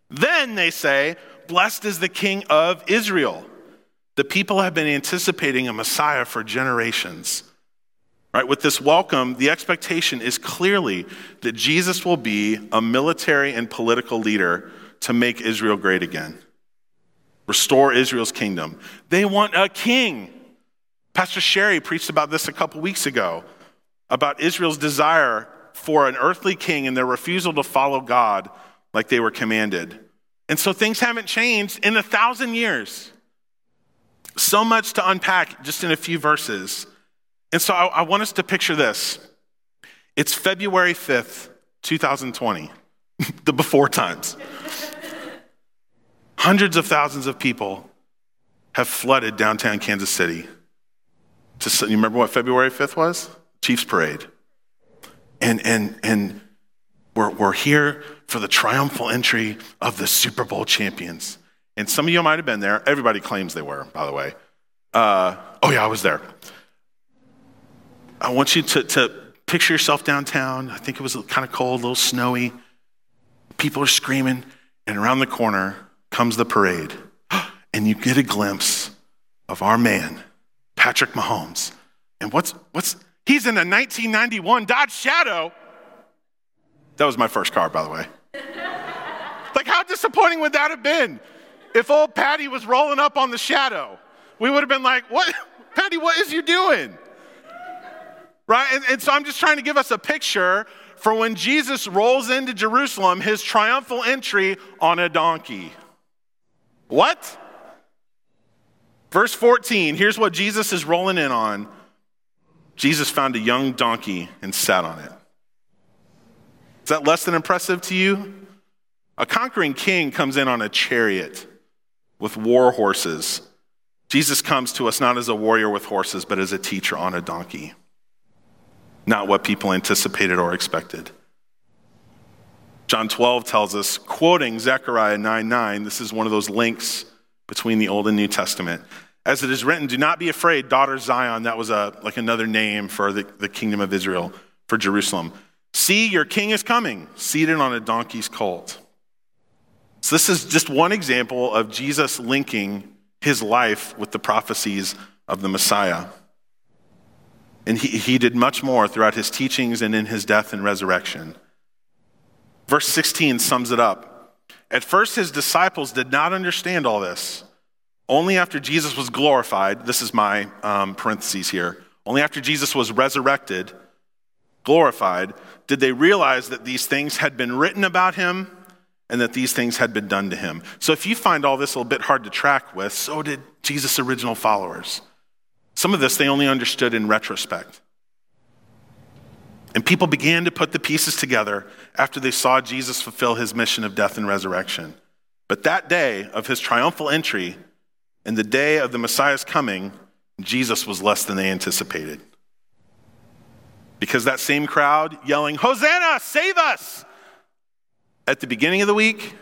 Then 0.10 0.56
they 0.56 0.70
say, 0.70 1.16
Blessed 1.48 1.86
is 1.86 2.00
the 2.00 2.10
King 2.10 2.44
of 2.50 2.84
Israel. 2.88 3.44
The 4.16 4.24
people 4.24 4.62
have 4.62 4.74
been 4.74 4.88
anticipating 4.88 5.68
a 5.68 5.74
Messiah 5.74 6.26
for 6.26 6.44
generations. 6.44 7.44
Right, 8.32 8.48
with 8.48 8.62
this 8.62 8.80
welcome, 8.80 9.38
the 9.38 9.50
expectation 9.50 10.22
is 10.22 10.38
clearly 10.38 11.08
that 11.42 11.54
Jesus 11.54 12.06
will 12.06 12.18
be 12.18 12.60
a 12.72 12.80
military 12.80 13.54
and 13.54 13.68
political 13.68 14.20
leader 14.20 14.72
to 15.00 15.14
make 15.14 15.42
Israel 15.42 15.78
great 15.78 16.04
again, 16.04 16.38
restore 17.48 17.92
Israel's 17.92 18.32
kingdom. 18.32 18.78
They 19.10 19.26
want 19.26 19.56
a 19.56 19.68
king. 19.68 20.32
Pastor 21.16 21.42
Sherry 21.42 21.80
preached 21.80 22.12
about 22.12 22.30
this 22.30 22.48
a 22.48 22.54
couple 22.54 22.82
weeks 22.82 23.08
ago 23.08 23.44
about 24.10 24.42
Israel's 24.42 24.78
desire 24.78 25.48
for 25.74 26.08
an 26.08 26.16
earthly 26.16 26.56
king 26.56 26.88
and 26.88 26.96
their 26.96 27.06
refusal 27.06 27.54
to 27.54 27.64
follow 27.64 28.02
God 28.02 28.50
like 28.94 29.08
they 29.08 29.20
were 29.20 29.32
commanded. 29.32 30.00
And 30.48 30.58
so 30.58 30.74
things 30.74 31.00
haven't 31.00 31.28
changed 31.28 31.86
in 31.86 31.96
a 31.96 32.04
thousand 32.04 32.56
years. 32.56 33.12
So 34.36 34.66
much 34.66 34.94
to 34.94 35.10
unpack 35.10 35.64
just 35.64 35.84
in 35.84 35.92
a 35.92 35.96
few 35.96 36.18
verses. 36.18 36.88
And 37.52 37.62
so 37.62 37.74
I, 37.74 37.86
I 37.86 38.02
want 38.02 38.24
us 38.24 38.32
to 38.34 38.44
picture 38.44 38.76
this. 38.76 39.20
It's 40.16 40.34
February 40.34 40.94
5th, 40.94 41.50
2020, 41.84 42.72
the 43.46 43.54
before 43.54 43.90
times. 43.90 44.38
Hundreds 46.38 46.78
of 46.78 46.88
thousands 46.88 47.28
of 47.28 47.38
people 47.38 47.90
have 48.74 48.88
flooded 48.88 49.36
downtown 49.36 49.78
Kansas 49.80 50.10
City. 50.10 50.48
To, 51.60 51.86
you 51.86 51.96
remember 51.96 52.18
what 52.18 52.30
February 52.30 52.70
5th 52.70 52.96
was? 52.96 53.30
Chiefs 53.62 53.84
Parade. 53.84 54.26
And, 55.42 55.66
and, 55.66 56.00
and 56.04 56.42
we're, 57.16 57.30
we're 57.30 57.54
here 57.54 58.04
for 58.28 58.40
the 58.40 58.48
triumphal 58.48 59.10
entry 59.10 59.58
of 59.82 59.98
the 59.98 60.08
Super 60.08 60.44
Bowl 60.44 60.66
champions. 60.66 61.38
And 61.76 61.90
some 61.90 62.06
of 62.08 62.14
you 62.14 62.22
might 62.22 62.40
have 62.40 62.46
been 62.46 62.60
there. 62.60 62.88
Everybody 62.88 63.20
claims 63.20 63.54
they 63.54 63.62
were, 63.62 63.86
by 63.94 64.06
the 64.06 64.12
way. 64.12 64.34
Uh, 64.94 65.38
oh, 65.64 65.72
yeah, 65.72 65.84
I 65.84 65.88
was 65.88 66.02
there. 66.02 66.22
I 68.20 68.32
want 68.32 68.56
you 68.56 68.62
to, 68.64 68.84
to 68.84 69.12
picture 69.46 69.74
yourself 69.74 70.04
downtown. 70.04 70.70
I 70.70 70.78
think 70.78 71.00
it 71.00 71.04
was 71.04 71.16
kind 71.28 71.48
of 71.48 71.52
cold, 71.52 71.80
a 71.80 71.84
little 71.84 71.96
snowy. 71.96 72.52
People 73.58 73.82
are 73.84 73.88
screaming, 73.88 74.44
and 74.86 74.98
around 74.98 75.20
the 75.20 75.28
corner 75.28 75.76
comes 76.10 76.38
the 76.38 76.46
parade. 76.46 76.94
And 77.72 77.88
you 77.88 77.94
get 77.94 78.18
a 78.18 78.24
glimpse 78.24 78.90
of 79.48 79.62
our 79.62 79.78
man, 79.78 80.24
Patrick 80.76 81.12
Mahomes. 81.12 81.72
And 82.20 82.34
what's, 82.34 82.52
what's, 82.72 82.96
he's 83.30 83.46
in 83.46 83.56
a 83.56 83.62
1991 83.62 84.66
Dodge 84.66 84.92
Shadow. 84.92 85.54
That 86.98 87.06
was 87.06 87.16
my 87.16 87.28
first 87.28 87.54
car, 87.54 87.70
by 87.70 87.84
the 87.84 87.90
way. 87.90 88.08
like, 89.56 89.68
how 89.68 89.84
disappointing 89.84 90.40
would 90.40 90.54
that 90.54 90.72
have 90.72 90.82
been 90.82 91.20
if 91.76 91.92
old 91.92 92.16
Patty 92.16 92.48
was 92.48 92.66
rolling 92.66 92.98
up 92.98 93.18
on 93.18 93.30
the 93.30 93.38
Shadow? 93.38 94.00
We 94.40 94.50
would 94.50 94.62
have 94.62 94.70
been 94.70 94.82
like, 94.82 95.10
what? 95.12 95.32
Patty, 95.76 95.98
what 95.98 96.18
is 96.18 96.34
you 96.34 96.42
doing? 96.42 96.98
right? 98.48 98.68
And, 98.74 98.84
and 98.90 99.02
so 99.02 99.12
I'm 99.12 99.24
just 99.24 99.40
trying 99.40 99.58
to 99.58 99.62
give 99.62 99.78
us 99.78 99.92
a 99.92 99.98
picture 100.00 100.66
for 100.96 101.14
when 101.14 101.36
Jesus 101.36 101.88
rolls 101.88 102.32
into 102.32 102.52
Jerusalem, 102.52 103.22
his 103.22 103.44
triumphal 103.44 104.04
entry 104.04 104.58
on 104.82 104.98
a 104.98 105.08
donkey. 105.08 105.72
What? 106.88 107.38
Verse 109.12 109.36
14, 109.36 109.96
here's 109.96 110.18
what 110.18 110.34
Jesus 110.34 110.74
is 110.74 110.84
rolling 110.84 111.20
in 111.20 111.32
on. 111.32 111.70
Jesus 112.80 113.10
found 113.12 113.36
a 113.36 113.40
young 113.40 113.74
donkey 113.74 114.30
and 114.42 114.56
sat 114.56 114.84
on 114.84 114.98
it. 115.00 115.12
Is 116.84 116.90
that 116.90 117.06
less 117.06 117.26
than 117.26 117.36
impressive 117.36 117.82
to 117.82 117.96
you? 117.96 118.48
A 119.20 119.26
conquering 119.28 119.76
king 119.76 120.10
comes 120.10 120.38
in 120.38 120.48
on 120.48 120.64
a 120.64 120.70
chariot 120.70 121.46
with 122.18 122.38
war 122.38 122.72
horses. 122.72 123.42
Jesus 124.08 124.42
comes 124.42 124.74
to 124.74 124.88
us 124.88 125.00
not 125.00 125.18
as 125.18 125.28
a 125.28 125.36
warrior 125.36 125.70
with 125.70 125.86
horses, 125.86 126.26
but 126.26 126.40
as 126.40 126.52
a 126.52 126.58
teacher 126.58 126.98
on 126.98 127.14
a 127.14 127.22
donkey 127.22 127.76
not 129.10 129.28
what 129.28 129.44
people 129.44 129.74
anticipated 129.74 130.38
or 130.38 130.54
expected. 130.54 131.10
John 132.88 133.10
12 133.10 133.44
tells 133.44 133.76
us, 133.76 133.98
quoting 133.98 134.60
Zechariah 134.60 135.18
9 135.18 135.50
9, 135.50 135.84
this 135.84 136.00
is 136.00 136.14
one 136.14 136.26
of 136.28 136.32
those 136.32 136.50
links 136.50 137.06
between 137.48 137.80
the 137.80 137.90
Old 137.90 138.08
and 138.08 138.16
New 138.16 138.28
Testament. 138.28 138.84
As 139.30 139.44
it 139.44 139.52
is 139.52 139.64
written, 139.64 139.86
do 139.86 139.96
not 139.96 140.18
be 140.18 140.30
afraid, 140.30 140.70
daughter 140.70 140.98
Zion. 140.98 141.44
That 141.44 141.56
was 141.56 141.70
a, 141.70 141.96
like 142.02 142.18
another 142.18 142.48
name 142.48 142.88
for 142.88 143.14
the, 143.14 143.22
the 143.38 143.48
kingdom 143.48 143.80
of 143.80 143.94
Israel, 143.94 144.34
for 144.68 144.76
Jerusalem. 144.76 145.34
See, 145.72 146.08
your 146.08 146.26
king 146.26 146.50
is 146.50 146.64
coming, 146.64 147.08
seated 147.16 147.58
on 147.58 147.72
a 147.72 147.80
donkey's 147.80 148.28
colt. 148.28 148.80
So, 150.02 150.16
this 150.16 150.30
is 150.30 150.46
just 150.46 150.68
one 150.68 150.92
example 150.92 151.54
of 151.54 151.70
Jesus 151.70 152.20
linking 152.20 152.92
his 153.22 153.44
life 153.44 153.96
with 154.00 154.10
the 154.10 154.18
prophecies 154.18 154.96
of 155.28 155.42
the 155.42 155.50
Messiah. 155.50 156.08
And 157.68 157.78
he, 157.78 158.00
he 158.00 158.18
did 158.18 158.36
much 158.36 158.64
more 158.64 158.88
throughout 158.88 159.14
his 159.14 159.30
teachings 159.30 159.84
and 159.84 159.94
in 159.94 160.08
his 160.08 160.26
death 160.26 160.54
and 160.54 160.64
resurrection. 160.64 161.36
Verse 162.68 162.88
16 162.88 163.38
sums 163.38 163.70
it 163.70 163.80
up. 163.80 164.40
At 164.72 164.84
first, 164.84 165.16
his 165.16 165.30
disciples 165.30 165.92
did 165.92 166.12
not 166.12 166.34
understand 166.34 166.88
all 166.88 167.00
this. 167.00 167.44
Only 168.10 168.38
after 168.38 168.60
Jesus 168.60 168.98
was 168.98 169.12
glorified, 169.12 169.86
this 169.86 170.02
is 170.02 170.16
my 170.16 170.48
um, 170.64 170.96
parentheses 170.96 171.50
here, 171.50 171.84
only 172.08 172.24
after 172.24 172.42
Jesus 172.42 172.74
was 172.74 172.92
resurrected, 172.92 173.72
glorified, 174.64 175.36
did 175.68 175.80
they 175.80 175.92
realize 175.92 176.50
that 176.50 176.66
these 176.66 176.88
things 176.88 177.18
had 177.18 177.38
been 177.38 177.56
written 177.56 177.84
about 177.84 178.16
him 178.16 178.50
and 179.12 179.22
that 179.22 179.34
these 179.34 179.54
things 179.54 179.78
had 179.78 179.94
been 179.94 180.08
done 180.08 180.32
to 180.32 180.36
him. 180.36 180.64
So 180.80 180.92
if 180.92 181.06
you 181.06 181.16
find 181.16 181.46
all 181.46 181.56
this 181.56 181.76
a 181.76 181.80
little 181.80 181.90
bit 181.90 182.02
hard 182.02 182.24
to 182.24 182.30
track 182.32 182.76
with, 182.76 182.94
so 182.94 183.22
did 183.22 183.42
Jesus' 183.62 184.00
original 184.00 184.36
followers. 184.36 185.02
Some 185.76 185.94
of 185.94 186.00
this 186.00 186.18
they 186.18 186.28
only 186.28 186.48
understood 186.48 186.94
in 186.96 187.08
retrospect. 187.08 187.82
And 189.76 189.86
people 189.86 190.08
began 190.08 190.46
to 190.46 190.52
put 190.52 190.72
the 190.72 190.80
pieces 190.80 191.16
together 191.16 191.68
after 191.96 192.20
they 192.20 192.32
saw 192.32 192.60
Jesus 192.60 193.02
fulfill 193.02 193.36
his 193.36 193.54
mission 193.54 193.84
of 193.84 193.94
death 193.94 194.18
and 194.18 194.28
resurrection. 194.28 194.96
But 195.48 195.64
that 195.64 195.90
day 195.90 196.28
of 196.34 196.48
his 196.48 196.60
triumphal 196.60 197.10
entry 197.10 197.56
and 198.26 198.38
the 198.38 198.44
day 198.44 198.78
of 198.78 198.92
the 198.92 198.98
Messiah's 198.98 199.44
coming, 199.44 199.92
Jesus 200.40 200.86
was 200.86 201.02
less 201.02 201.26
than 201.26 201.38
they 201.38 201.50
anticipated. 201.50 202.22
Because 204.00 204.24
that 204.26 204.40
same 204.40 204.66
crowd 204.66 205.18
yelling, 205.26 205.56
Hosanna, 205.56 206.20
save 206.22 206.58
us! 206.58 207.06
At 208.28 208.40
the 208.40 208.48
beginning 208.48 208.82
of 208.82 208.88
the 208.88 208.94
week, 208.94 209.34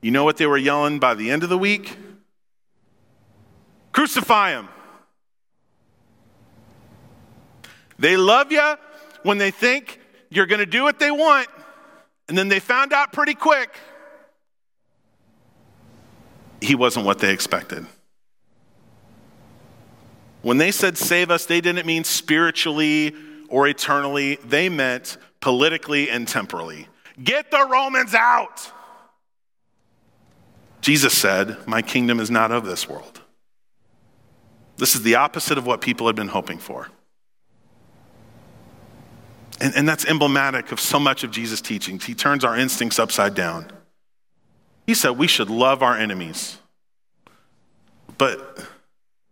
you 0.00 0.10
know 0.10 0.24
what 0.24 0.38
they 0.38 0.46
were 0.46 0.56
yelling 0.56 0.98
by 0.98 1.14
the 1.14 1.30
end 1.30 1.42
of 1.42 1.48
the 1.48 1.58
week? 1.58 1.96
Crucify 3.92 4.52
him. 4.52 4.68
They 7.98 8.16
love 8.16 8.50
you 8.50 8.76
when 9.22 9.38
they 9.38 9.50
think 9.50 10.00
you're 10.30 10.46
going 10.46 10.60
to 10.60 10.66
do 10.66 10.82
what 10.82 10.98
they 10.98 11.10
want, 11.10 11.48
and 12.28 12.38
then 12.38 12.48
they 12.48 12.60
found 12.60 12.92
out 12.92 13.12
pretty 13.12 13.34
quick 13.34 13.70
he 16.60 16.74
wasn't 16.74 17.06
what 17.06 17.18
they 17.18 17.32
expected. 17.32 17.86
When 20.42 20.58
they 20.58 20.70
said 20.70 20.96
save 20.96 21.30
us, 21.30 21.46
they 21.46 21.60
didn't 21.60 21.86
mean 21.86 22.04
spiritually 22.04 23.14
or 23.48 23.66
eternally, 23.66 24.36
they 24.44 24.68
meant 24.68 25.18
politically 25.40 26.08
and 26.08 26.26
temporally. 26.26 26.88
Get 27.22 27.50
the 27.50 27.66
Romans 27.70 28.14
out. 28.14 28.72
Jesus 30.80 31.16
said, 31.16 31.66
My 31.66 31.82
kingdom 31.82 32.20
is 32.20 32.30
not 32.30 32.52
of 32.52 32.64
this 32.64 32.88
world. 32.88 33.20
This 34.78 34.94
is 34.94 35.02
the 35.02 35.16
opposite 35.16 35.58
of 35.58 35.66
what 35.66 35.82
people 35.82 36.06
had 36.06 36.16
been 36.16 36.28
hoping 36.28 36.58
for. 36.58 36.88
And, 39.60 39.74
and 39.76 39.86
that's 39.86 40.06
emblematic 40.06 40.72
of 40.72 40.80
so 40.80 40.98
much 40.98 41.22
of 41.22 41.30
Jesus' 41.30 41.60
teachings. 41.60 42.04
He 42.04 42.14
turns 42.14 42.44
our 42.44 42.56
instincts 42.56 42.98
upside 42.98 43.34
down. 43.34 43.70
He 44.90 44.94
said 44.94 45.10
we 45.10 45.28
should 45.28 45.50
love 45.50 45.84
our 45.84 45.96
enemies. 45.96 46.58
But 48.18 48.58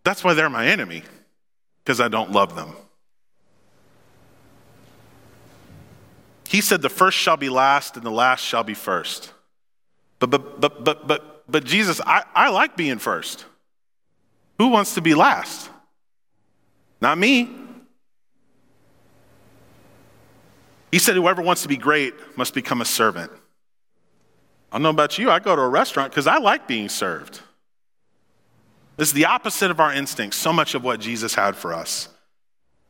that's 0.04 0.22
why 0.22 0.34
they're 0.34 0.48
my 0.48 0.68
enemy, 0.68 1.02
because 1.82 2.00
I 2.00 2.06
don't 2.06 2.30
love 2.30 2.54
them. 2.54 2.76
He 6.46 6.60
said 6.60 6.80
the 6.80 6.88
first 6.88 7.18
shall 7.18 7.36
be 7.36 7.48
last 7.48 7.96
and 7.96 8.06
the 8.06 8.10
last 8.12 8.44
shall 8.44 8.62
be 8.62 8.74
first. 8.74 9.32
But 10.20 10.30
but 10.30 10.60
but 10.60 10.84
but 10.84 11.08
but 11.08 11.42
but 11.50 11.64
Jesus, 11.64 12.00
I, 12.06 12.22
I 12.36 12.50
like 12.50 12.76
being 12.76 12.98
first. 12.98 13.44
Who 14.58 14.68
wants 14.68 14.94
to 14.94 15.00
be 15.00 15.16
last? 15.16 15.70
Not 17.00 17.18
me. 17.18 17.50
He 20.92 21.00
said, 21.00 21.16
Whoever 21.16 21.42
wants 21.42 21.62
to 21.62 21.68
be 21.68 21.76
great 21.76 22.14
must 22.36 22.54
become 22.54 22.80
a 22.80 22.84
servant. 22.84 23.32
I 24.70 24.76
don't 24.76 24.82
know 24.82 24.90
about 24.90 25.18
you, 25.18 25.30
I 25.30 25.38
go 25.38 25.56
to 25.56 25.62
a 25.62 25.68
restaurant 25.68 26.12
because 26.12 26.26
I 26.26 26.38
like 26.38 26.68
being 26.68 26.88
served. 26.88 27.40
This 28.96 29.08
is 29.08 29.14
the 29.14 29.26
opposite 29.26 29.70
of 29.70 29.80
our 29.80 29.92
instincts, 29.92 30.36
so 30.36 30.52
much 30.52 30.74
of 30.74 30.82
what 30.82 31.00
Jesus 31.00 31.34
had 31.34 31.56
for 31.56 31.72
us. 31.72 32.08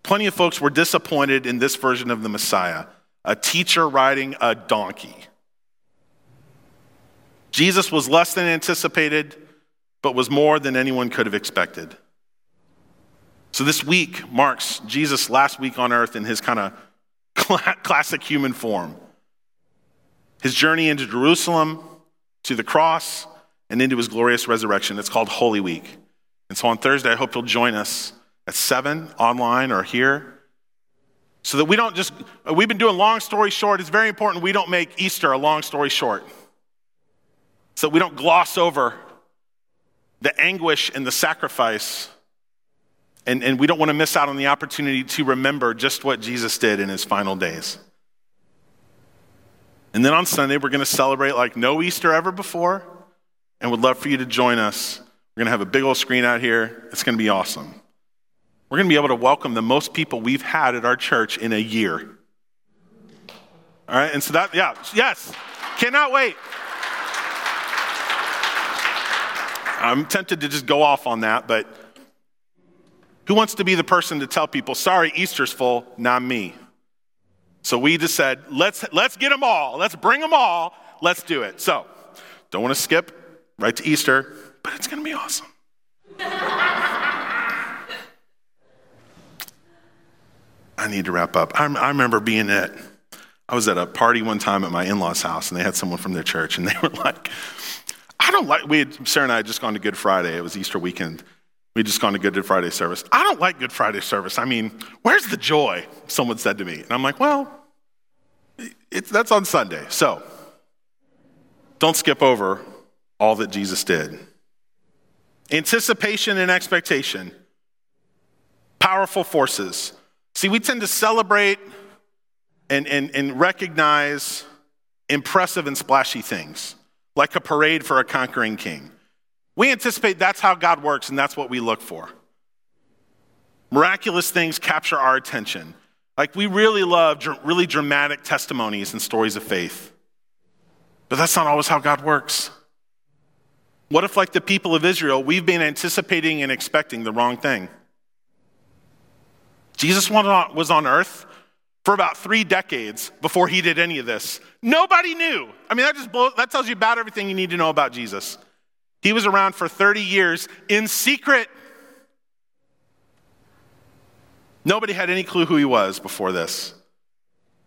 Plenty 0.03 0.27
of 0.27 0.35
folks 0.35 0.61
were 0.61 0.71
disappointed 0.71 1.47
in 1.47 1.59
this 1.59 1.77
version 1.77 2.11
of 2.11 2.23
the 2.23 2.29
Messiah 2.29 2.87
a 3.25 3.37
teacher 3.37 3.87
riding 3.87 4.35
a 4.41 4.55
donkey. 4.55 5.15
Jesus 7.51 7.93
was 7.93 8.09
less 8.09 8.33
than 8.33 8.47
anticipated, 8.47 9.37
but 10.01 10.15
was 10.15 10.31
more 10.31 10.59
than 10.59 10.77
anyone 10.77 11.11
could 11.11 11.27
have 11.27 11.35
expected. 11.35 11.95
So 13.53 13.65
this 13.65 13.85
week 13.85 14.31
marks 14.33 14.81
Jesus' 14.87 15.29
last 15.29 15.61
week 15.61 15.79
on 15.79 15.93
earth 15.93 16.17
in 16.17 16.25
his 16.25 16.41
kind 16.41 16.59
of 16.59 16.73
classic 17.83 18.23
human 18.23 18.53
form. 18.55 18.97
His 20.43 20.55
journey 20.55 20.89
into 20.89 21.07
Jerusalem, 21.07 21.83
to 22.45 22.55
the 22.55 22.65
cross, 22.65 23.27
and 23.71 23.83
into 23.83 23.97
his 23.97 24.09
glorious 24.09 24.49
resurrection. 24.49 24.99
It's 24.99 25.09
called 25.09 25.29
Holy 25.29 25.61
Week. 25.61 25.99
And 26.49 26.57
so 26.57 26.69
on 26.69 26.79
Thursday, 26.79 27.11
I 27.11 27.17
hope 27.17 27.35
you'll 27.35 27.45
join 27.45 27.75
us 27.75 28.13
at 28.47 28.55
7 28.55 29.09
online 29.19 29.71
or 29.71 29.83
here 29.83 30.39
so 31.43 31.59
that 31.59 31.65
we 31.65 31.77
don't 31.77 31.95
just, 31.95 32.13
we've 32.55 32.69
been 32.69 32.79
doing 32.79 32.97
long 32.97 33.21
story 33.21 33.51
short. 33.51 33.81
It's 33.81 33.91
very 33.91 34.09
important 34.09 34.43
we 34.43 34.53
don't 34.53 34.71
make 34.71 35.01
Easter 35.01 35.33
a 35.33 35.39
long 35.39 35.63
story 35.63 35.89
short. 35.89 36.25
So 37.75 37.89
we 37.89 37.99
don't 37.99 38.17
gloss 38.17 38.59
over 38.59 38.95
the 40.21 40.39
anguish 40.41 40.91
and 40.95 41.07
the 41.07 41.13
sacrifice. 41.13 42.09
And, 43.27 43.43
and 43.45 43.59
we 43.59 43.67
don't 43.67 43.79
want 43.79 43.91
to 43.91 43.95
miss 43.95 44.17
out 44.17 44.29
on 44.29 44.37
the 44.37 44.49
opportunity 44.49 45.05
to 45.05 45.25
remember 45.25 45.75
just 45.75 46.05
what 46.05 46.21
Jesus 46.21 46.59
did 46.59 46.81
in 46.81 46.89
his 46.89 47.05
final 47.05 47.37
days. 47.37 47.79
And 49.95 50.05
then 50.05 50.13
on 50.13 50.27
Sunday, 50.27 50.57
we're 50.59 50.69
going 50.69 50.81
to 50.81 50.87
celebrate 50.87 51.33
like 51.33 51.57
no 51.57 51.83
Easter 51.83 52.13
ever 52.13 52.31
before, 52.31 52.83
and 53.61 53.71
would 53.71 53.81
love 53.81 53.99
for 53.99 54.09
you 54.09 54.19
to 54.19 54.27
join 54.27 54.59
us. 54.59 55.01
We're 55.35 55.43
going 55.43 55.47
to 55.47 55.51
have 55.53 55.61
a 55.61 55.67
big 55.67 55.83
old 55.83 55.97
screen 55.97 56.25
out 56.25 56.41
here. 56.41 56.89
It's 56.93 57.03
going 57.03 57.17
to 57.17 57.23
be 57.23 57.29
awesome. 57.29 57.75
We're 58.69 58.79
going 58.79 58.89
to 58.89 58.93
be 58.93 58.97
able 58.97 59.09
to 59.09 59.15
welcome 59.15 59.55
the 59.55 59.63
most 59.63 59.95
people 59.95 60.21
we've 60.21 60.43
had 60.43 60.75
at 60.75 60.85
our 60.85 60.97
church 60.97 61.39
in 61.39 61.53
a 61.53 61.59
year. 61.59 62.09
All 63.89 63.97
right, 63.97 64.13
and 64.13 64.23
so 64.23 64.35
that, 64.35 64.55
yeah, 64.55 64.75
yes, 64.95 65.33
cannot 65.79 66.13
wait. 66.13 66.37
I'm 69.81 70.05
tempted 70.05 70.43
to 70.43 70.49
just 70.49 70.67
go 70.67 70.83
off 70.83 71.07
on 71.07 71.21
that, 71.21 71.49
but 71.49 71.67
who 73.27 73.35
wants 73.35 73.55
to 73.55 73.65
be 73.65 73.75
the 73.75 73.85
person 73.85 74.21
to 74.21 74.27
tell 74.27 74.47
people, 74.47 74.75
sorry, 74.75 75.13
Easter's 75.15 75.53
full, 75.53 75.87
not 75.97 76.23
me? 76.23 76.55
So 77.63 77.79
we 77.79 77.99
just 77.99 78.15
said, 78.15 78.41
let's, 78.51 78.85
let's 78.93 79.17
get 79.17 79.31
them 79.31 79.43
all. 79.43 79.79
Let's 79.79 79.97
bring 79.97 80.21
them 80.21 80.33
all. 80.33 80.75
Let's 81.03 81.23
do 81.23 81.43
it. 81.43 81.61
So, 81.61 81.87
don't 82.51 82.63
want 82.63 82.75
to 82.75 82.81
skip 82.81 83.13
right 83.59 83.75
to 83.77 83.87
Easter, 83.87 84.35
but 84.63 84.75
it's 84.75 84.87
going 84.87 85.03
to 85.03 85.05
be 85.05 85.13
awesome. 85.13 85.47
I 90.79 90.87
need 90.89 91.07
to 91.07 91.13
wrap 91.13 91.37
up. 91.37 91.61
I, 91.61 91.67
I 91.67 91.89
remember 91.89 92.21
being 92.21 92.51
at, 92.51 92.71
I 93.49 93.55
was 93.55 93.67
at 93.69 93.77
a 93.77 93.87
party 93.87 94.23
one 94.23 94.39
time 94.39 94.65
at 94.65 94.71
my 94.71 94.85
in 94.85 95.01
law's 95.01 95.23
house, 95.23 95.51
and 95.51 95.59
they 95.59 95.65
had 95.65 95.75
someone 95.75 95.99
from 95.99 96.13
their 96.13 96.23
church, 96.23 96.57
and 96.57 96.67
they 96.69 96.75
were 96.83 96.89
like, 96.91 97.31
I 98.21 98.31
don't 98.31 98.47
like, 98.47 98.67
we 98.69 98.79
had, 98.81 99.09
Sarah 99.09 99.25
and 99.25 99.33
I 99.33 99.37
had 99.37 99.47
just 99.47 99.61
gone 99.61 99.75
to 99.75 99.81
Good 99.81 99.97
Friday. 99.97 100.37
It 100.37 100.43
was 100.43 100.57
Easter 100.57 100.79
weekend. 100.79 101.23
We 101.79 101.85
just 101.85 102.01
gone 102.01 102.13
to 102.15 102.19
Good 102.19 102.45
Friday 102.45 102.71
service. 102.71 103.05
I 103.13 103.23
don't 103.23 103.39
like 103.39 103.61
Good 103.61 103.71
Friday 103.71 104.01
service. 104.01 104.37
I 104.37 104.45
mean, 104.45 104.73
where's 105.03 105.27
the 105.27 105.37
joy? 105.37 105.87
Someone 106.09 106.37
said 106.37 106.59
to 106.59 106.65
me. 106.65 106.81
And 106.83 106.91
I'm 106.91 107.05
like, 107.05 107.21
well, 107.21 107.49
that's 108.91 109.31
on 109.31 109.45
Sunday. 109.45 109.87
So 109.89 110.21
don't 111.79 111.97
skip 111.97 112.21
over 112.21 112.61
all 113.21 113.37
that 113.37 113.53
Jesus 113.53 113.85
did. 113.85 114.19
Anticipation 115.53 116.37
and 116.39 116.51
expectation, 116.51 117.31
powerful 118.81 119.23
forces. 119.23 119.93
See, 120.35 120.49
we 120.49 120.59
tend 120.59 120.81
to 120.81 120.89
celebrate 120.89 121.61
and, 122.69 122.89
and, 122.89 123.13
and 123.13 123.39
recognize 123.39 124.45
impressive 125.09 125.69
and 125.69 125.79
splashy 125.79 126.23
things, 126.23 126.75
like 127.15 127.37
a 127.37 127.41
parade 127.41 127.87
for 127.87 128.01
a 128.01 128.05
conquering 128.05 128.57
king. 128.57 128.91
We 129.59 129.73
anticipate 129.73 130.21
that's 130.21 130.39
how 130.39 130.55
God 130.55 130.85
works, 130.85 131.09
and 131.09 131.19
that's 131.19 131.37
what 131.37 131.51
we 131.51 131.59
look 131.59 131.81
for. 131.81 132.09
Miraculous 133.73 134.31
things 134.31 134.57
capture 134.57 134.97
our 134.97 135.17
attention. 135.17 135.75
Like, 136.17 136.37
we 136.37 136.47
really 136.47 136.85
love 136.85 137.19
dr- 137.19 137.41
really 137.43 137.67
dramatic 137.67 138.23
testimonies 138.23 138.93
and 138.93 139.03
stories 139.03 139.35
of 139.35 139.43
faith. 139.43 139.93
But 141.09 141.17
that's 141.17 141.35
not 141.35 141.49
always 141.49 141.67
how 141.67 141.81
God 141.81 142.05
works. 142.05 142.51
What 143.89 144.05
if, 144.05 144.17
like 144.17 144.31
the 144.31 144.41
people 144.41 144.77
of 144.77 144.85
Israel, 144.85 145.25
we've 145.25 145.45
been 145.45 145.61
anticipating 145.61 146.41
and 146.41 146.53
expecting 146.53 147.03
the 147.03 147.11
wrong 147.11 147.37
thing? 147.37 147.69
Jesus 149.77 150.09
was 150.09 150.71
on 150.71 150.87
earth 150.87 151.27
for 151.85 151.95
about 151.95 152.17
three 152.17 152.45
decades 152.45 153.11
before 153.21 153.49
he 153.49 153.61
did 153.61 153.81
any 153.81 153.99
of 153.99 154.07
this. 154.07 154.39
Nobody 154.63 155.17
knew. 155.17 155.49
I 155.69 155.75
mean, 155.75 155.85
that 155.85 155.97
just 155.97 156.13
blows, 156.13 156.35
that 156.37 156.53
tells 156.53 156.69
you 156.69 156.75
about 156.75 156.99
everything 156.99 157.29
you 157.29 157.35
need 157.35 157.51
to 157.51 157.57
know 157.57 157.71
about 157.71 157.91
Jesus. 157.91 158.39
He 159.01 159.13
was 159.13 159.27
around 159.27 159.55
for 159.55 159.69
30 159.69 160.03
years 160.03 160.49
in 160.69 160.89
secret. 160.89 161.49
Nobody 164.65 164.93
had 164.93 165.09
any 165.09 165.23
clue 165.23 165.47
who 165.47 165.57
he 165.57 165.65
was 165.65 166.01
before 166.01 166.33
this. 166.33 166.75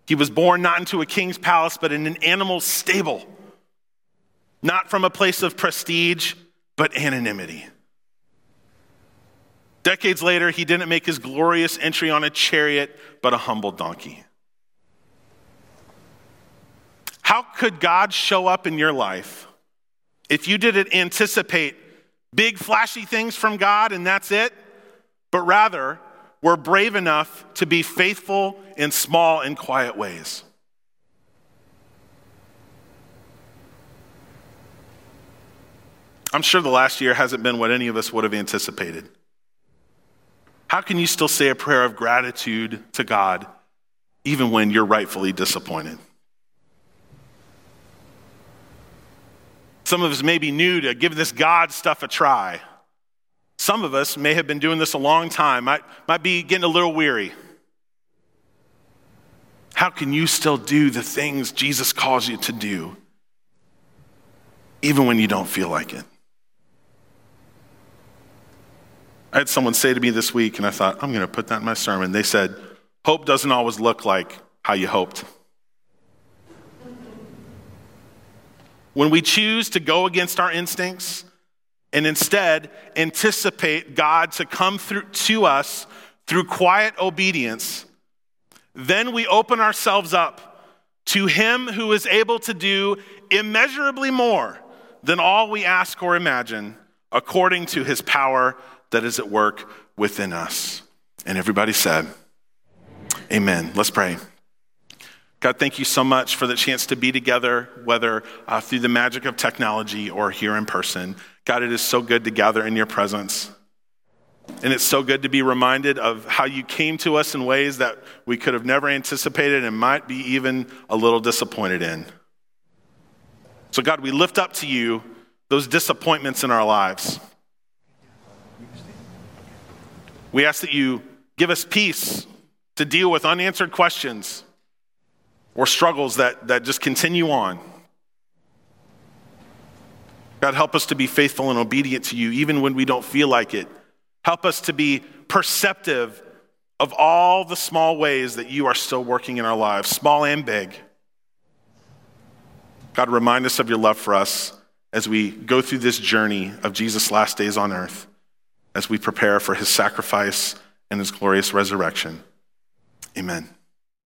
He 0.08 0.15
was 0.15 0.30
born 0.30 0.62
not 0.62 0.80
into 0.80 1.02
a 1.02 1.06
king's 1.06 1.38
palace, 1.38 1.78
but 1.80 1.91
in 1.91 2.06
an 2.06 2.17
animal 2.17 2.60
stable, 2.60 3.26
not 4.62 4.89
from 4.89 5.04
a 5.06 5.10
place 5.10 5.41
of 5.41 5.56
prestige, 5.56 6.34
but 6.76 6.96
anonymity. 6.98 7.65
Decades 9.84 10.22
later, 10.22 10.52
he 10.52 10.65
didn't 10.65 10.89
make 10.89 11.06
his 11.06 11.17
glorious 11.17 11.80
entry 11.80 12.10
on 12.10 12.24
a 12.24 12.30
chariot, 12.30 12.96
but 13.22 13.34
a 13.34 13.38
humble 13.38 13.72
donkey. 13.72 14.24
How 17.22 17.41
could 17.41 17.80
God 17.80 18.13
show 18.13 18.48
up 18.48 18.67
in 18.67 18.78
your 18.78 18.91
life 18.91 19.48
if 20.32 20.48
you 20.48 20.58
didn't 20.58 20.96
anticipate 20.96 21.76
big, 22.34 22.58
flashy 22.58 23.04
things 23.04 23.36
from 23.36 23.58
God 23.58 23.91
and 23.91 24.08
that's 24.08 24.32
it, 24.32 24.54
but 25.30 25.41
rather 25.41 26.00
were 26.41 26.56
brave 26.56 26.96
enough 26.96 27.44
to 27.56 27.65
be 27.65 27.84
faithful 27.84 28.58
in 28.78 28.91
small 28.91 29.41
and 29.41 29.58
quiet 29.58 29.98
ways? 29.98 30.46
I'm 36.34 36.41
sure 36.41 36.62
the 36.62 36.70
last 36.70 37.02
year 37.02 37.13
hasn't 37.13 37.44
been 37.44 37.60
what 37.60 37.70
any 37.72 37.89
of 37.89 37.98
us 37.98 38.13
would 38.13 38.24
have 38.24 38.34
anticipated. 38.34 39.10
How 40.70 40.80
can 40.80 40.98
you 40.98 41.08
still 41.08 41.28
say 41.28 41.50
a 41.50 41.56
prayer 41.56 41.84
of 41.84 41.98
gratitude 41.98 42.82
to 42.94 43.04
God 43.04 43.46
even 44.24 44.50
when 44.50 44.72
you're 44.72 44.86
rightfully 44.86 45.34
disappointed? 45.34 45.98
Some 49.91 50.04
of 50.04 50.12
us 50.13 50.23
may 50.23 50.38
be 50.38 50.51
new 50.51 50.80
to 50.80 50.95
give 50.95 51.17
this 51.17 51.34
God 51.34 51.73
stuff 51.73 52.01
a 52.01 52.08
try. 52.08 52.62
Some 53.58 53.84
of 53.84 53.93
us 53.93 54.15
may 54.15 54.36
have 54.36 54.47
been 54.47 54.60
doing 54.60 54.80
this 54.80 54.93
a 54.93 54.97
long 54.97 55.27
time, 55.27 55.65
might, 55.65 55.82
might 56.08 56.23
be 56.23 56.43
getting 56.43 56.63
a 56.63 56.69
little 56.69 56.93
weary. 56.93 57.34
How 59.73 59.89
can 59.89 60.13
you 60.13 60.27
still 60.27 60.56
do 60.56 60.91
the 60.91 61.04
things 61.04 61.51
Jesus 61.51 61.91
calls 61.91 62.25
you 62.25 62.38
to 62.38 62.54
do, 62.54 62.95
even 64.82 65.08
when 65.08 65.19
you 65.19 65.27
don't 65.27 65.45
feel 65.45 65.67
like 65.67 65.93
it? 65.93 66.06
I 69.34 69.39
had 69.39 69.49
someone 69.49 69.73
say 69.73 69.93
to 69.93 69.99
me 69.99 70.10
this 70.10 70.34
week, 70.34 70.58
and 70.58 70.65
I 70.65 70.71
thought, 70.71 71.04
I'm 71.04 71.12
going 71.12 71.19
to 71.19 71.27
put 71.27 71.47
that 71.47 71.60
in 71.60 71.65
my 71.65 71.73
sermon. 71.73 72.13
They 72.13 72.23
said, 72.23 72.56
Hope 73.04 73.25
doesn't 73.25 73.51
always 73.51 73.77
look 73.77 74.06
like 74.06 74.38
how 74.63 74.73
you 74.73 74.88
hoped. 74.88 75.25
When 78.93 79.10
we 79.10 79.21
choose 79.21 79.69
to 79.71 79.80
go 79.80 80.06
against 80.06 80.39
our 80.39 80.51
instincts 80.51 81.23
and 81.93 82.06
instead 82.06 82.69
anticipate 82.95 83.95
God 83.95 84.32
to 84.34 84.45
come 84.45 84.77
through 84.77 85.04
to 85.04 85.45
us 85.45 85.88
through 86.27 86.45
quiet 86.45 86.93
obedience, 86.99 87.86
then 88.73 89.12
we 89.12 89.27
open 89.27 89.60
ourselves 89.60 90.13
up 90.13 90.65
to 91.06 91.25
Him 91.27 91.67
who 91.67 91.91
is 91.91 92.06
able 92.06 92.39
to 92.39 92.54
do 92.54 92.97
immeasurably 93.30 94.12
more 94.12 94.60
than 95.04 95.19
all 95.19 95.49
we 95.49 95.65
ask 95.65 96.01
or 96.04 96.15
imagine, 96.15 96.77
according 97.12 97.65
to 97.67 97.84
His 97.84 98.01
power 98.01 98.56
that 98.91 99.04
is 99.04 99.19
at 99.19 99.30
work 99.30 99.69
within 99.97 100.32
us. 100.32 100.84
And 101.25 101.38
everybody 101.38 101.73
said, 101.73 102.08
Amen. 103.32 103.71
Let's 103.75 103.89
pray. 103.89 104.17
God, 105.41 105.58
thank 105.58 105.80
you 105.80 105.86
so 105.86 106.04
much 106.04 106.36
for 106.36 106.45
the 106.45 106.56
chance 106.56 106.86
to 106.86 106.95
be 106.95 107.12
together, 107.12 107.67
whether 107.84 108.23
uh, 108.47 108.62
through 108.62 108.80
the 108.80 108.89
magic 108.89 109.25
of 109.25 109.36
technology 109.38 110.08
or 110.08 110.30
here 110.30 110.56
in 110.56 110.67
person. 110.67 111.15
God, 111.45 111.63
it 111.63 111.71
is 111.71 111.82
so 111.82 111.99
good 112.04 112.23
to 112.25 112.32
gather 112.32 112.65
in 112.65 112.75
your 112.75 112.86
presence. 112.86 113.49
And 114.62 114.71
it's 114.71 114.84
so 114.84 115.01
good 115.01 115.23
to 115.23 115.30
be 115.30 115.41
reminded 115.41 115.97
of 115.97 116.27
how 116.27 116.45
you 116.45 116.63
came 116.63 116.97
to 116.99 117.15
us 117.15 117.34
in 117.34 117.43
ways 117.45 117.80
that 117.80 117.97
we 118.27 118.38
could 118.38 118.54
have 118.54 118.65
never 118.65 118.88
anticipated 118.88 119.63
and 119.63 119.75
might 119.75 120.08
be 120.08 120.17
even 120.17 120.67
a 120.91 120.95
little 120.95 121.19
disappointed 121.19 121.82
in. 121.82 122.06
So, 123.71 123.82
God, 123.82 124.01
we 124.01 124.12
lift 124.12 124.38
up 124.38 124.54
to 124.54 124.67
you 124.67 125.01
those 125.49 125.67
disappointments 125.67 126.43
in 126.43 126.51
our 126.51 126.65
lives. 126.65 127.19
We 130.32 130.45
ask 130.45 130.62
that 130.62 130.73
you 130.73 131.01
give 131.36 131.49
us 131.49 131.65
peace 131.65 132.27
to 132.75 132.86
deal 132.86 133.10
with 133.10 133.25
unanswered 133.25 133.71
questions 133.71 134.43
or 135.56 135.66
struggles 135.66 136.16
that, 136.16 136.48
that 136.48 136.64
just 136.64 136.82
continue 136.82 137.30
on. 137.30 137.60
God, 140.40 140.56
help 140.56 140.74
us 140.74 140.88
to 140.88 140.96
be 140.96 141.08
faithful 141.08 141.50
and 141.50 141.60
obedient 141.60 142.06
to 142.06 142.18
you 142.18 142.32
even 142.32 142.62
when 142.62 142.74
we 142.74 142.86
don't 142.86 143.06
feel 143.06 143.28
like 143.28 143.54
it. 143.54 143.68
Help 144.24 144.46
us 144.46 144.62
to 144.62 144.74
be 144.74 145.04
perceptive 145.28 146.22
of 146.80 146.94
all 146.94 147.46
the 147.46 147.56
small 147.56 147.98
ways 147.98 148.36
that 148.36 148.50
you 148.50 148.66
are 148.66 148.74
still 148.74 149.04
working 149.04 149.38
in 149.38 149.46
our 149.46 149.56
lives, 149.56 149.90
small 149.90 150.26
and 150.26 150.44
big. 150.46 150.76
God, 152.94 153.10
remind 153.10 153.46
us 153.46 153.60
of 153.60 153.70
your 153.70 153.78
love 153.78 153.98
for 153.98 154.16
us 154.16 154.54
as 154.92 155.08
we 155.08 155.32
go 155.32 155.62
through 155.62 155.78
this 155.78 155.98
journey 155.98 156.52
of 156.64 156.74
Jesus' 156.74 157.12
last 157.12 157.38
days 157.38 157.56
on 157.56 157.72
earth, 157.72 158.08
as 158.76 158.90
we 158.90 158.98
prepare 158.98 159.40
for 159.40 159.54
his 159.54 159.70
sacrifice 159.70 160.56
and 160.90 161.00
his 161.00 161.12
glorious 161.12 161.54
resurrection. 161.54 162.24
Amen. 163.18 163.48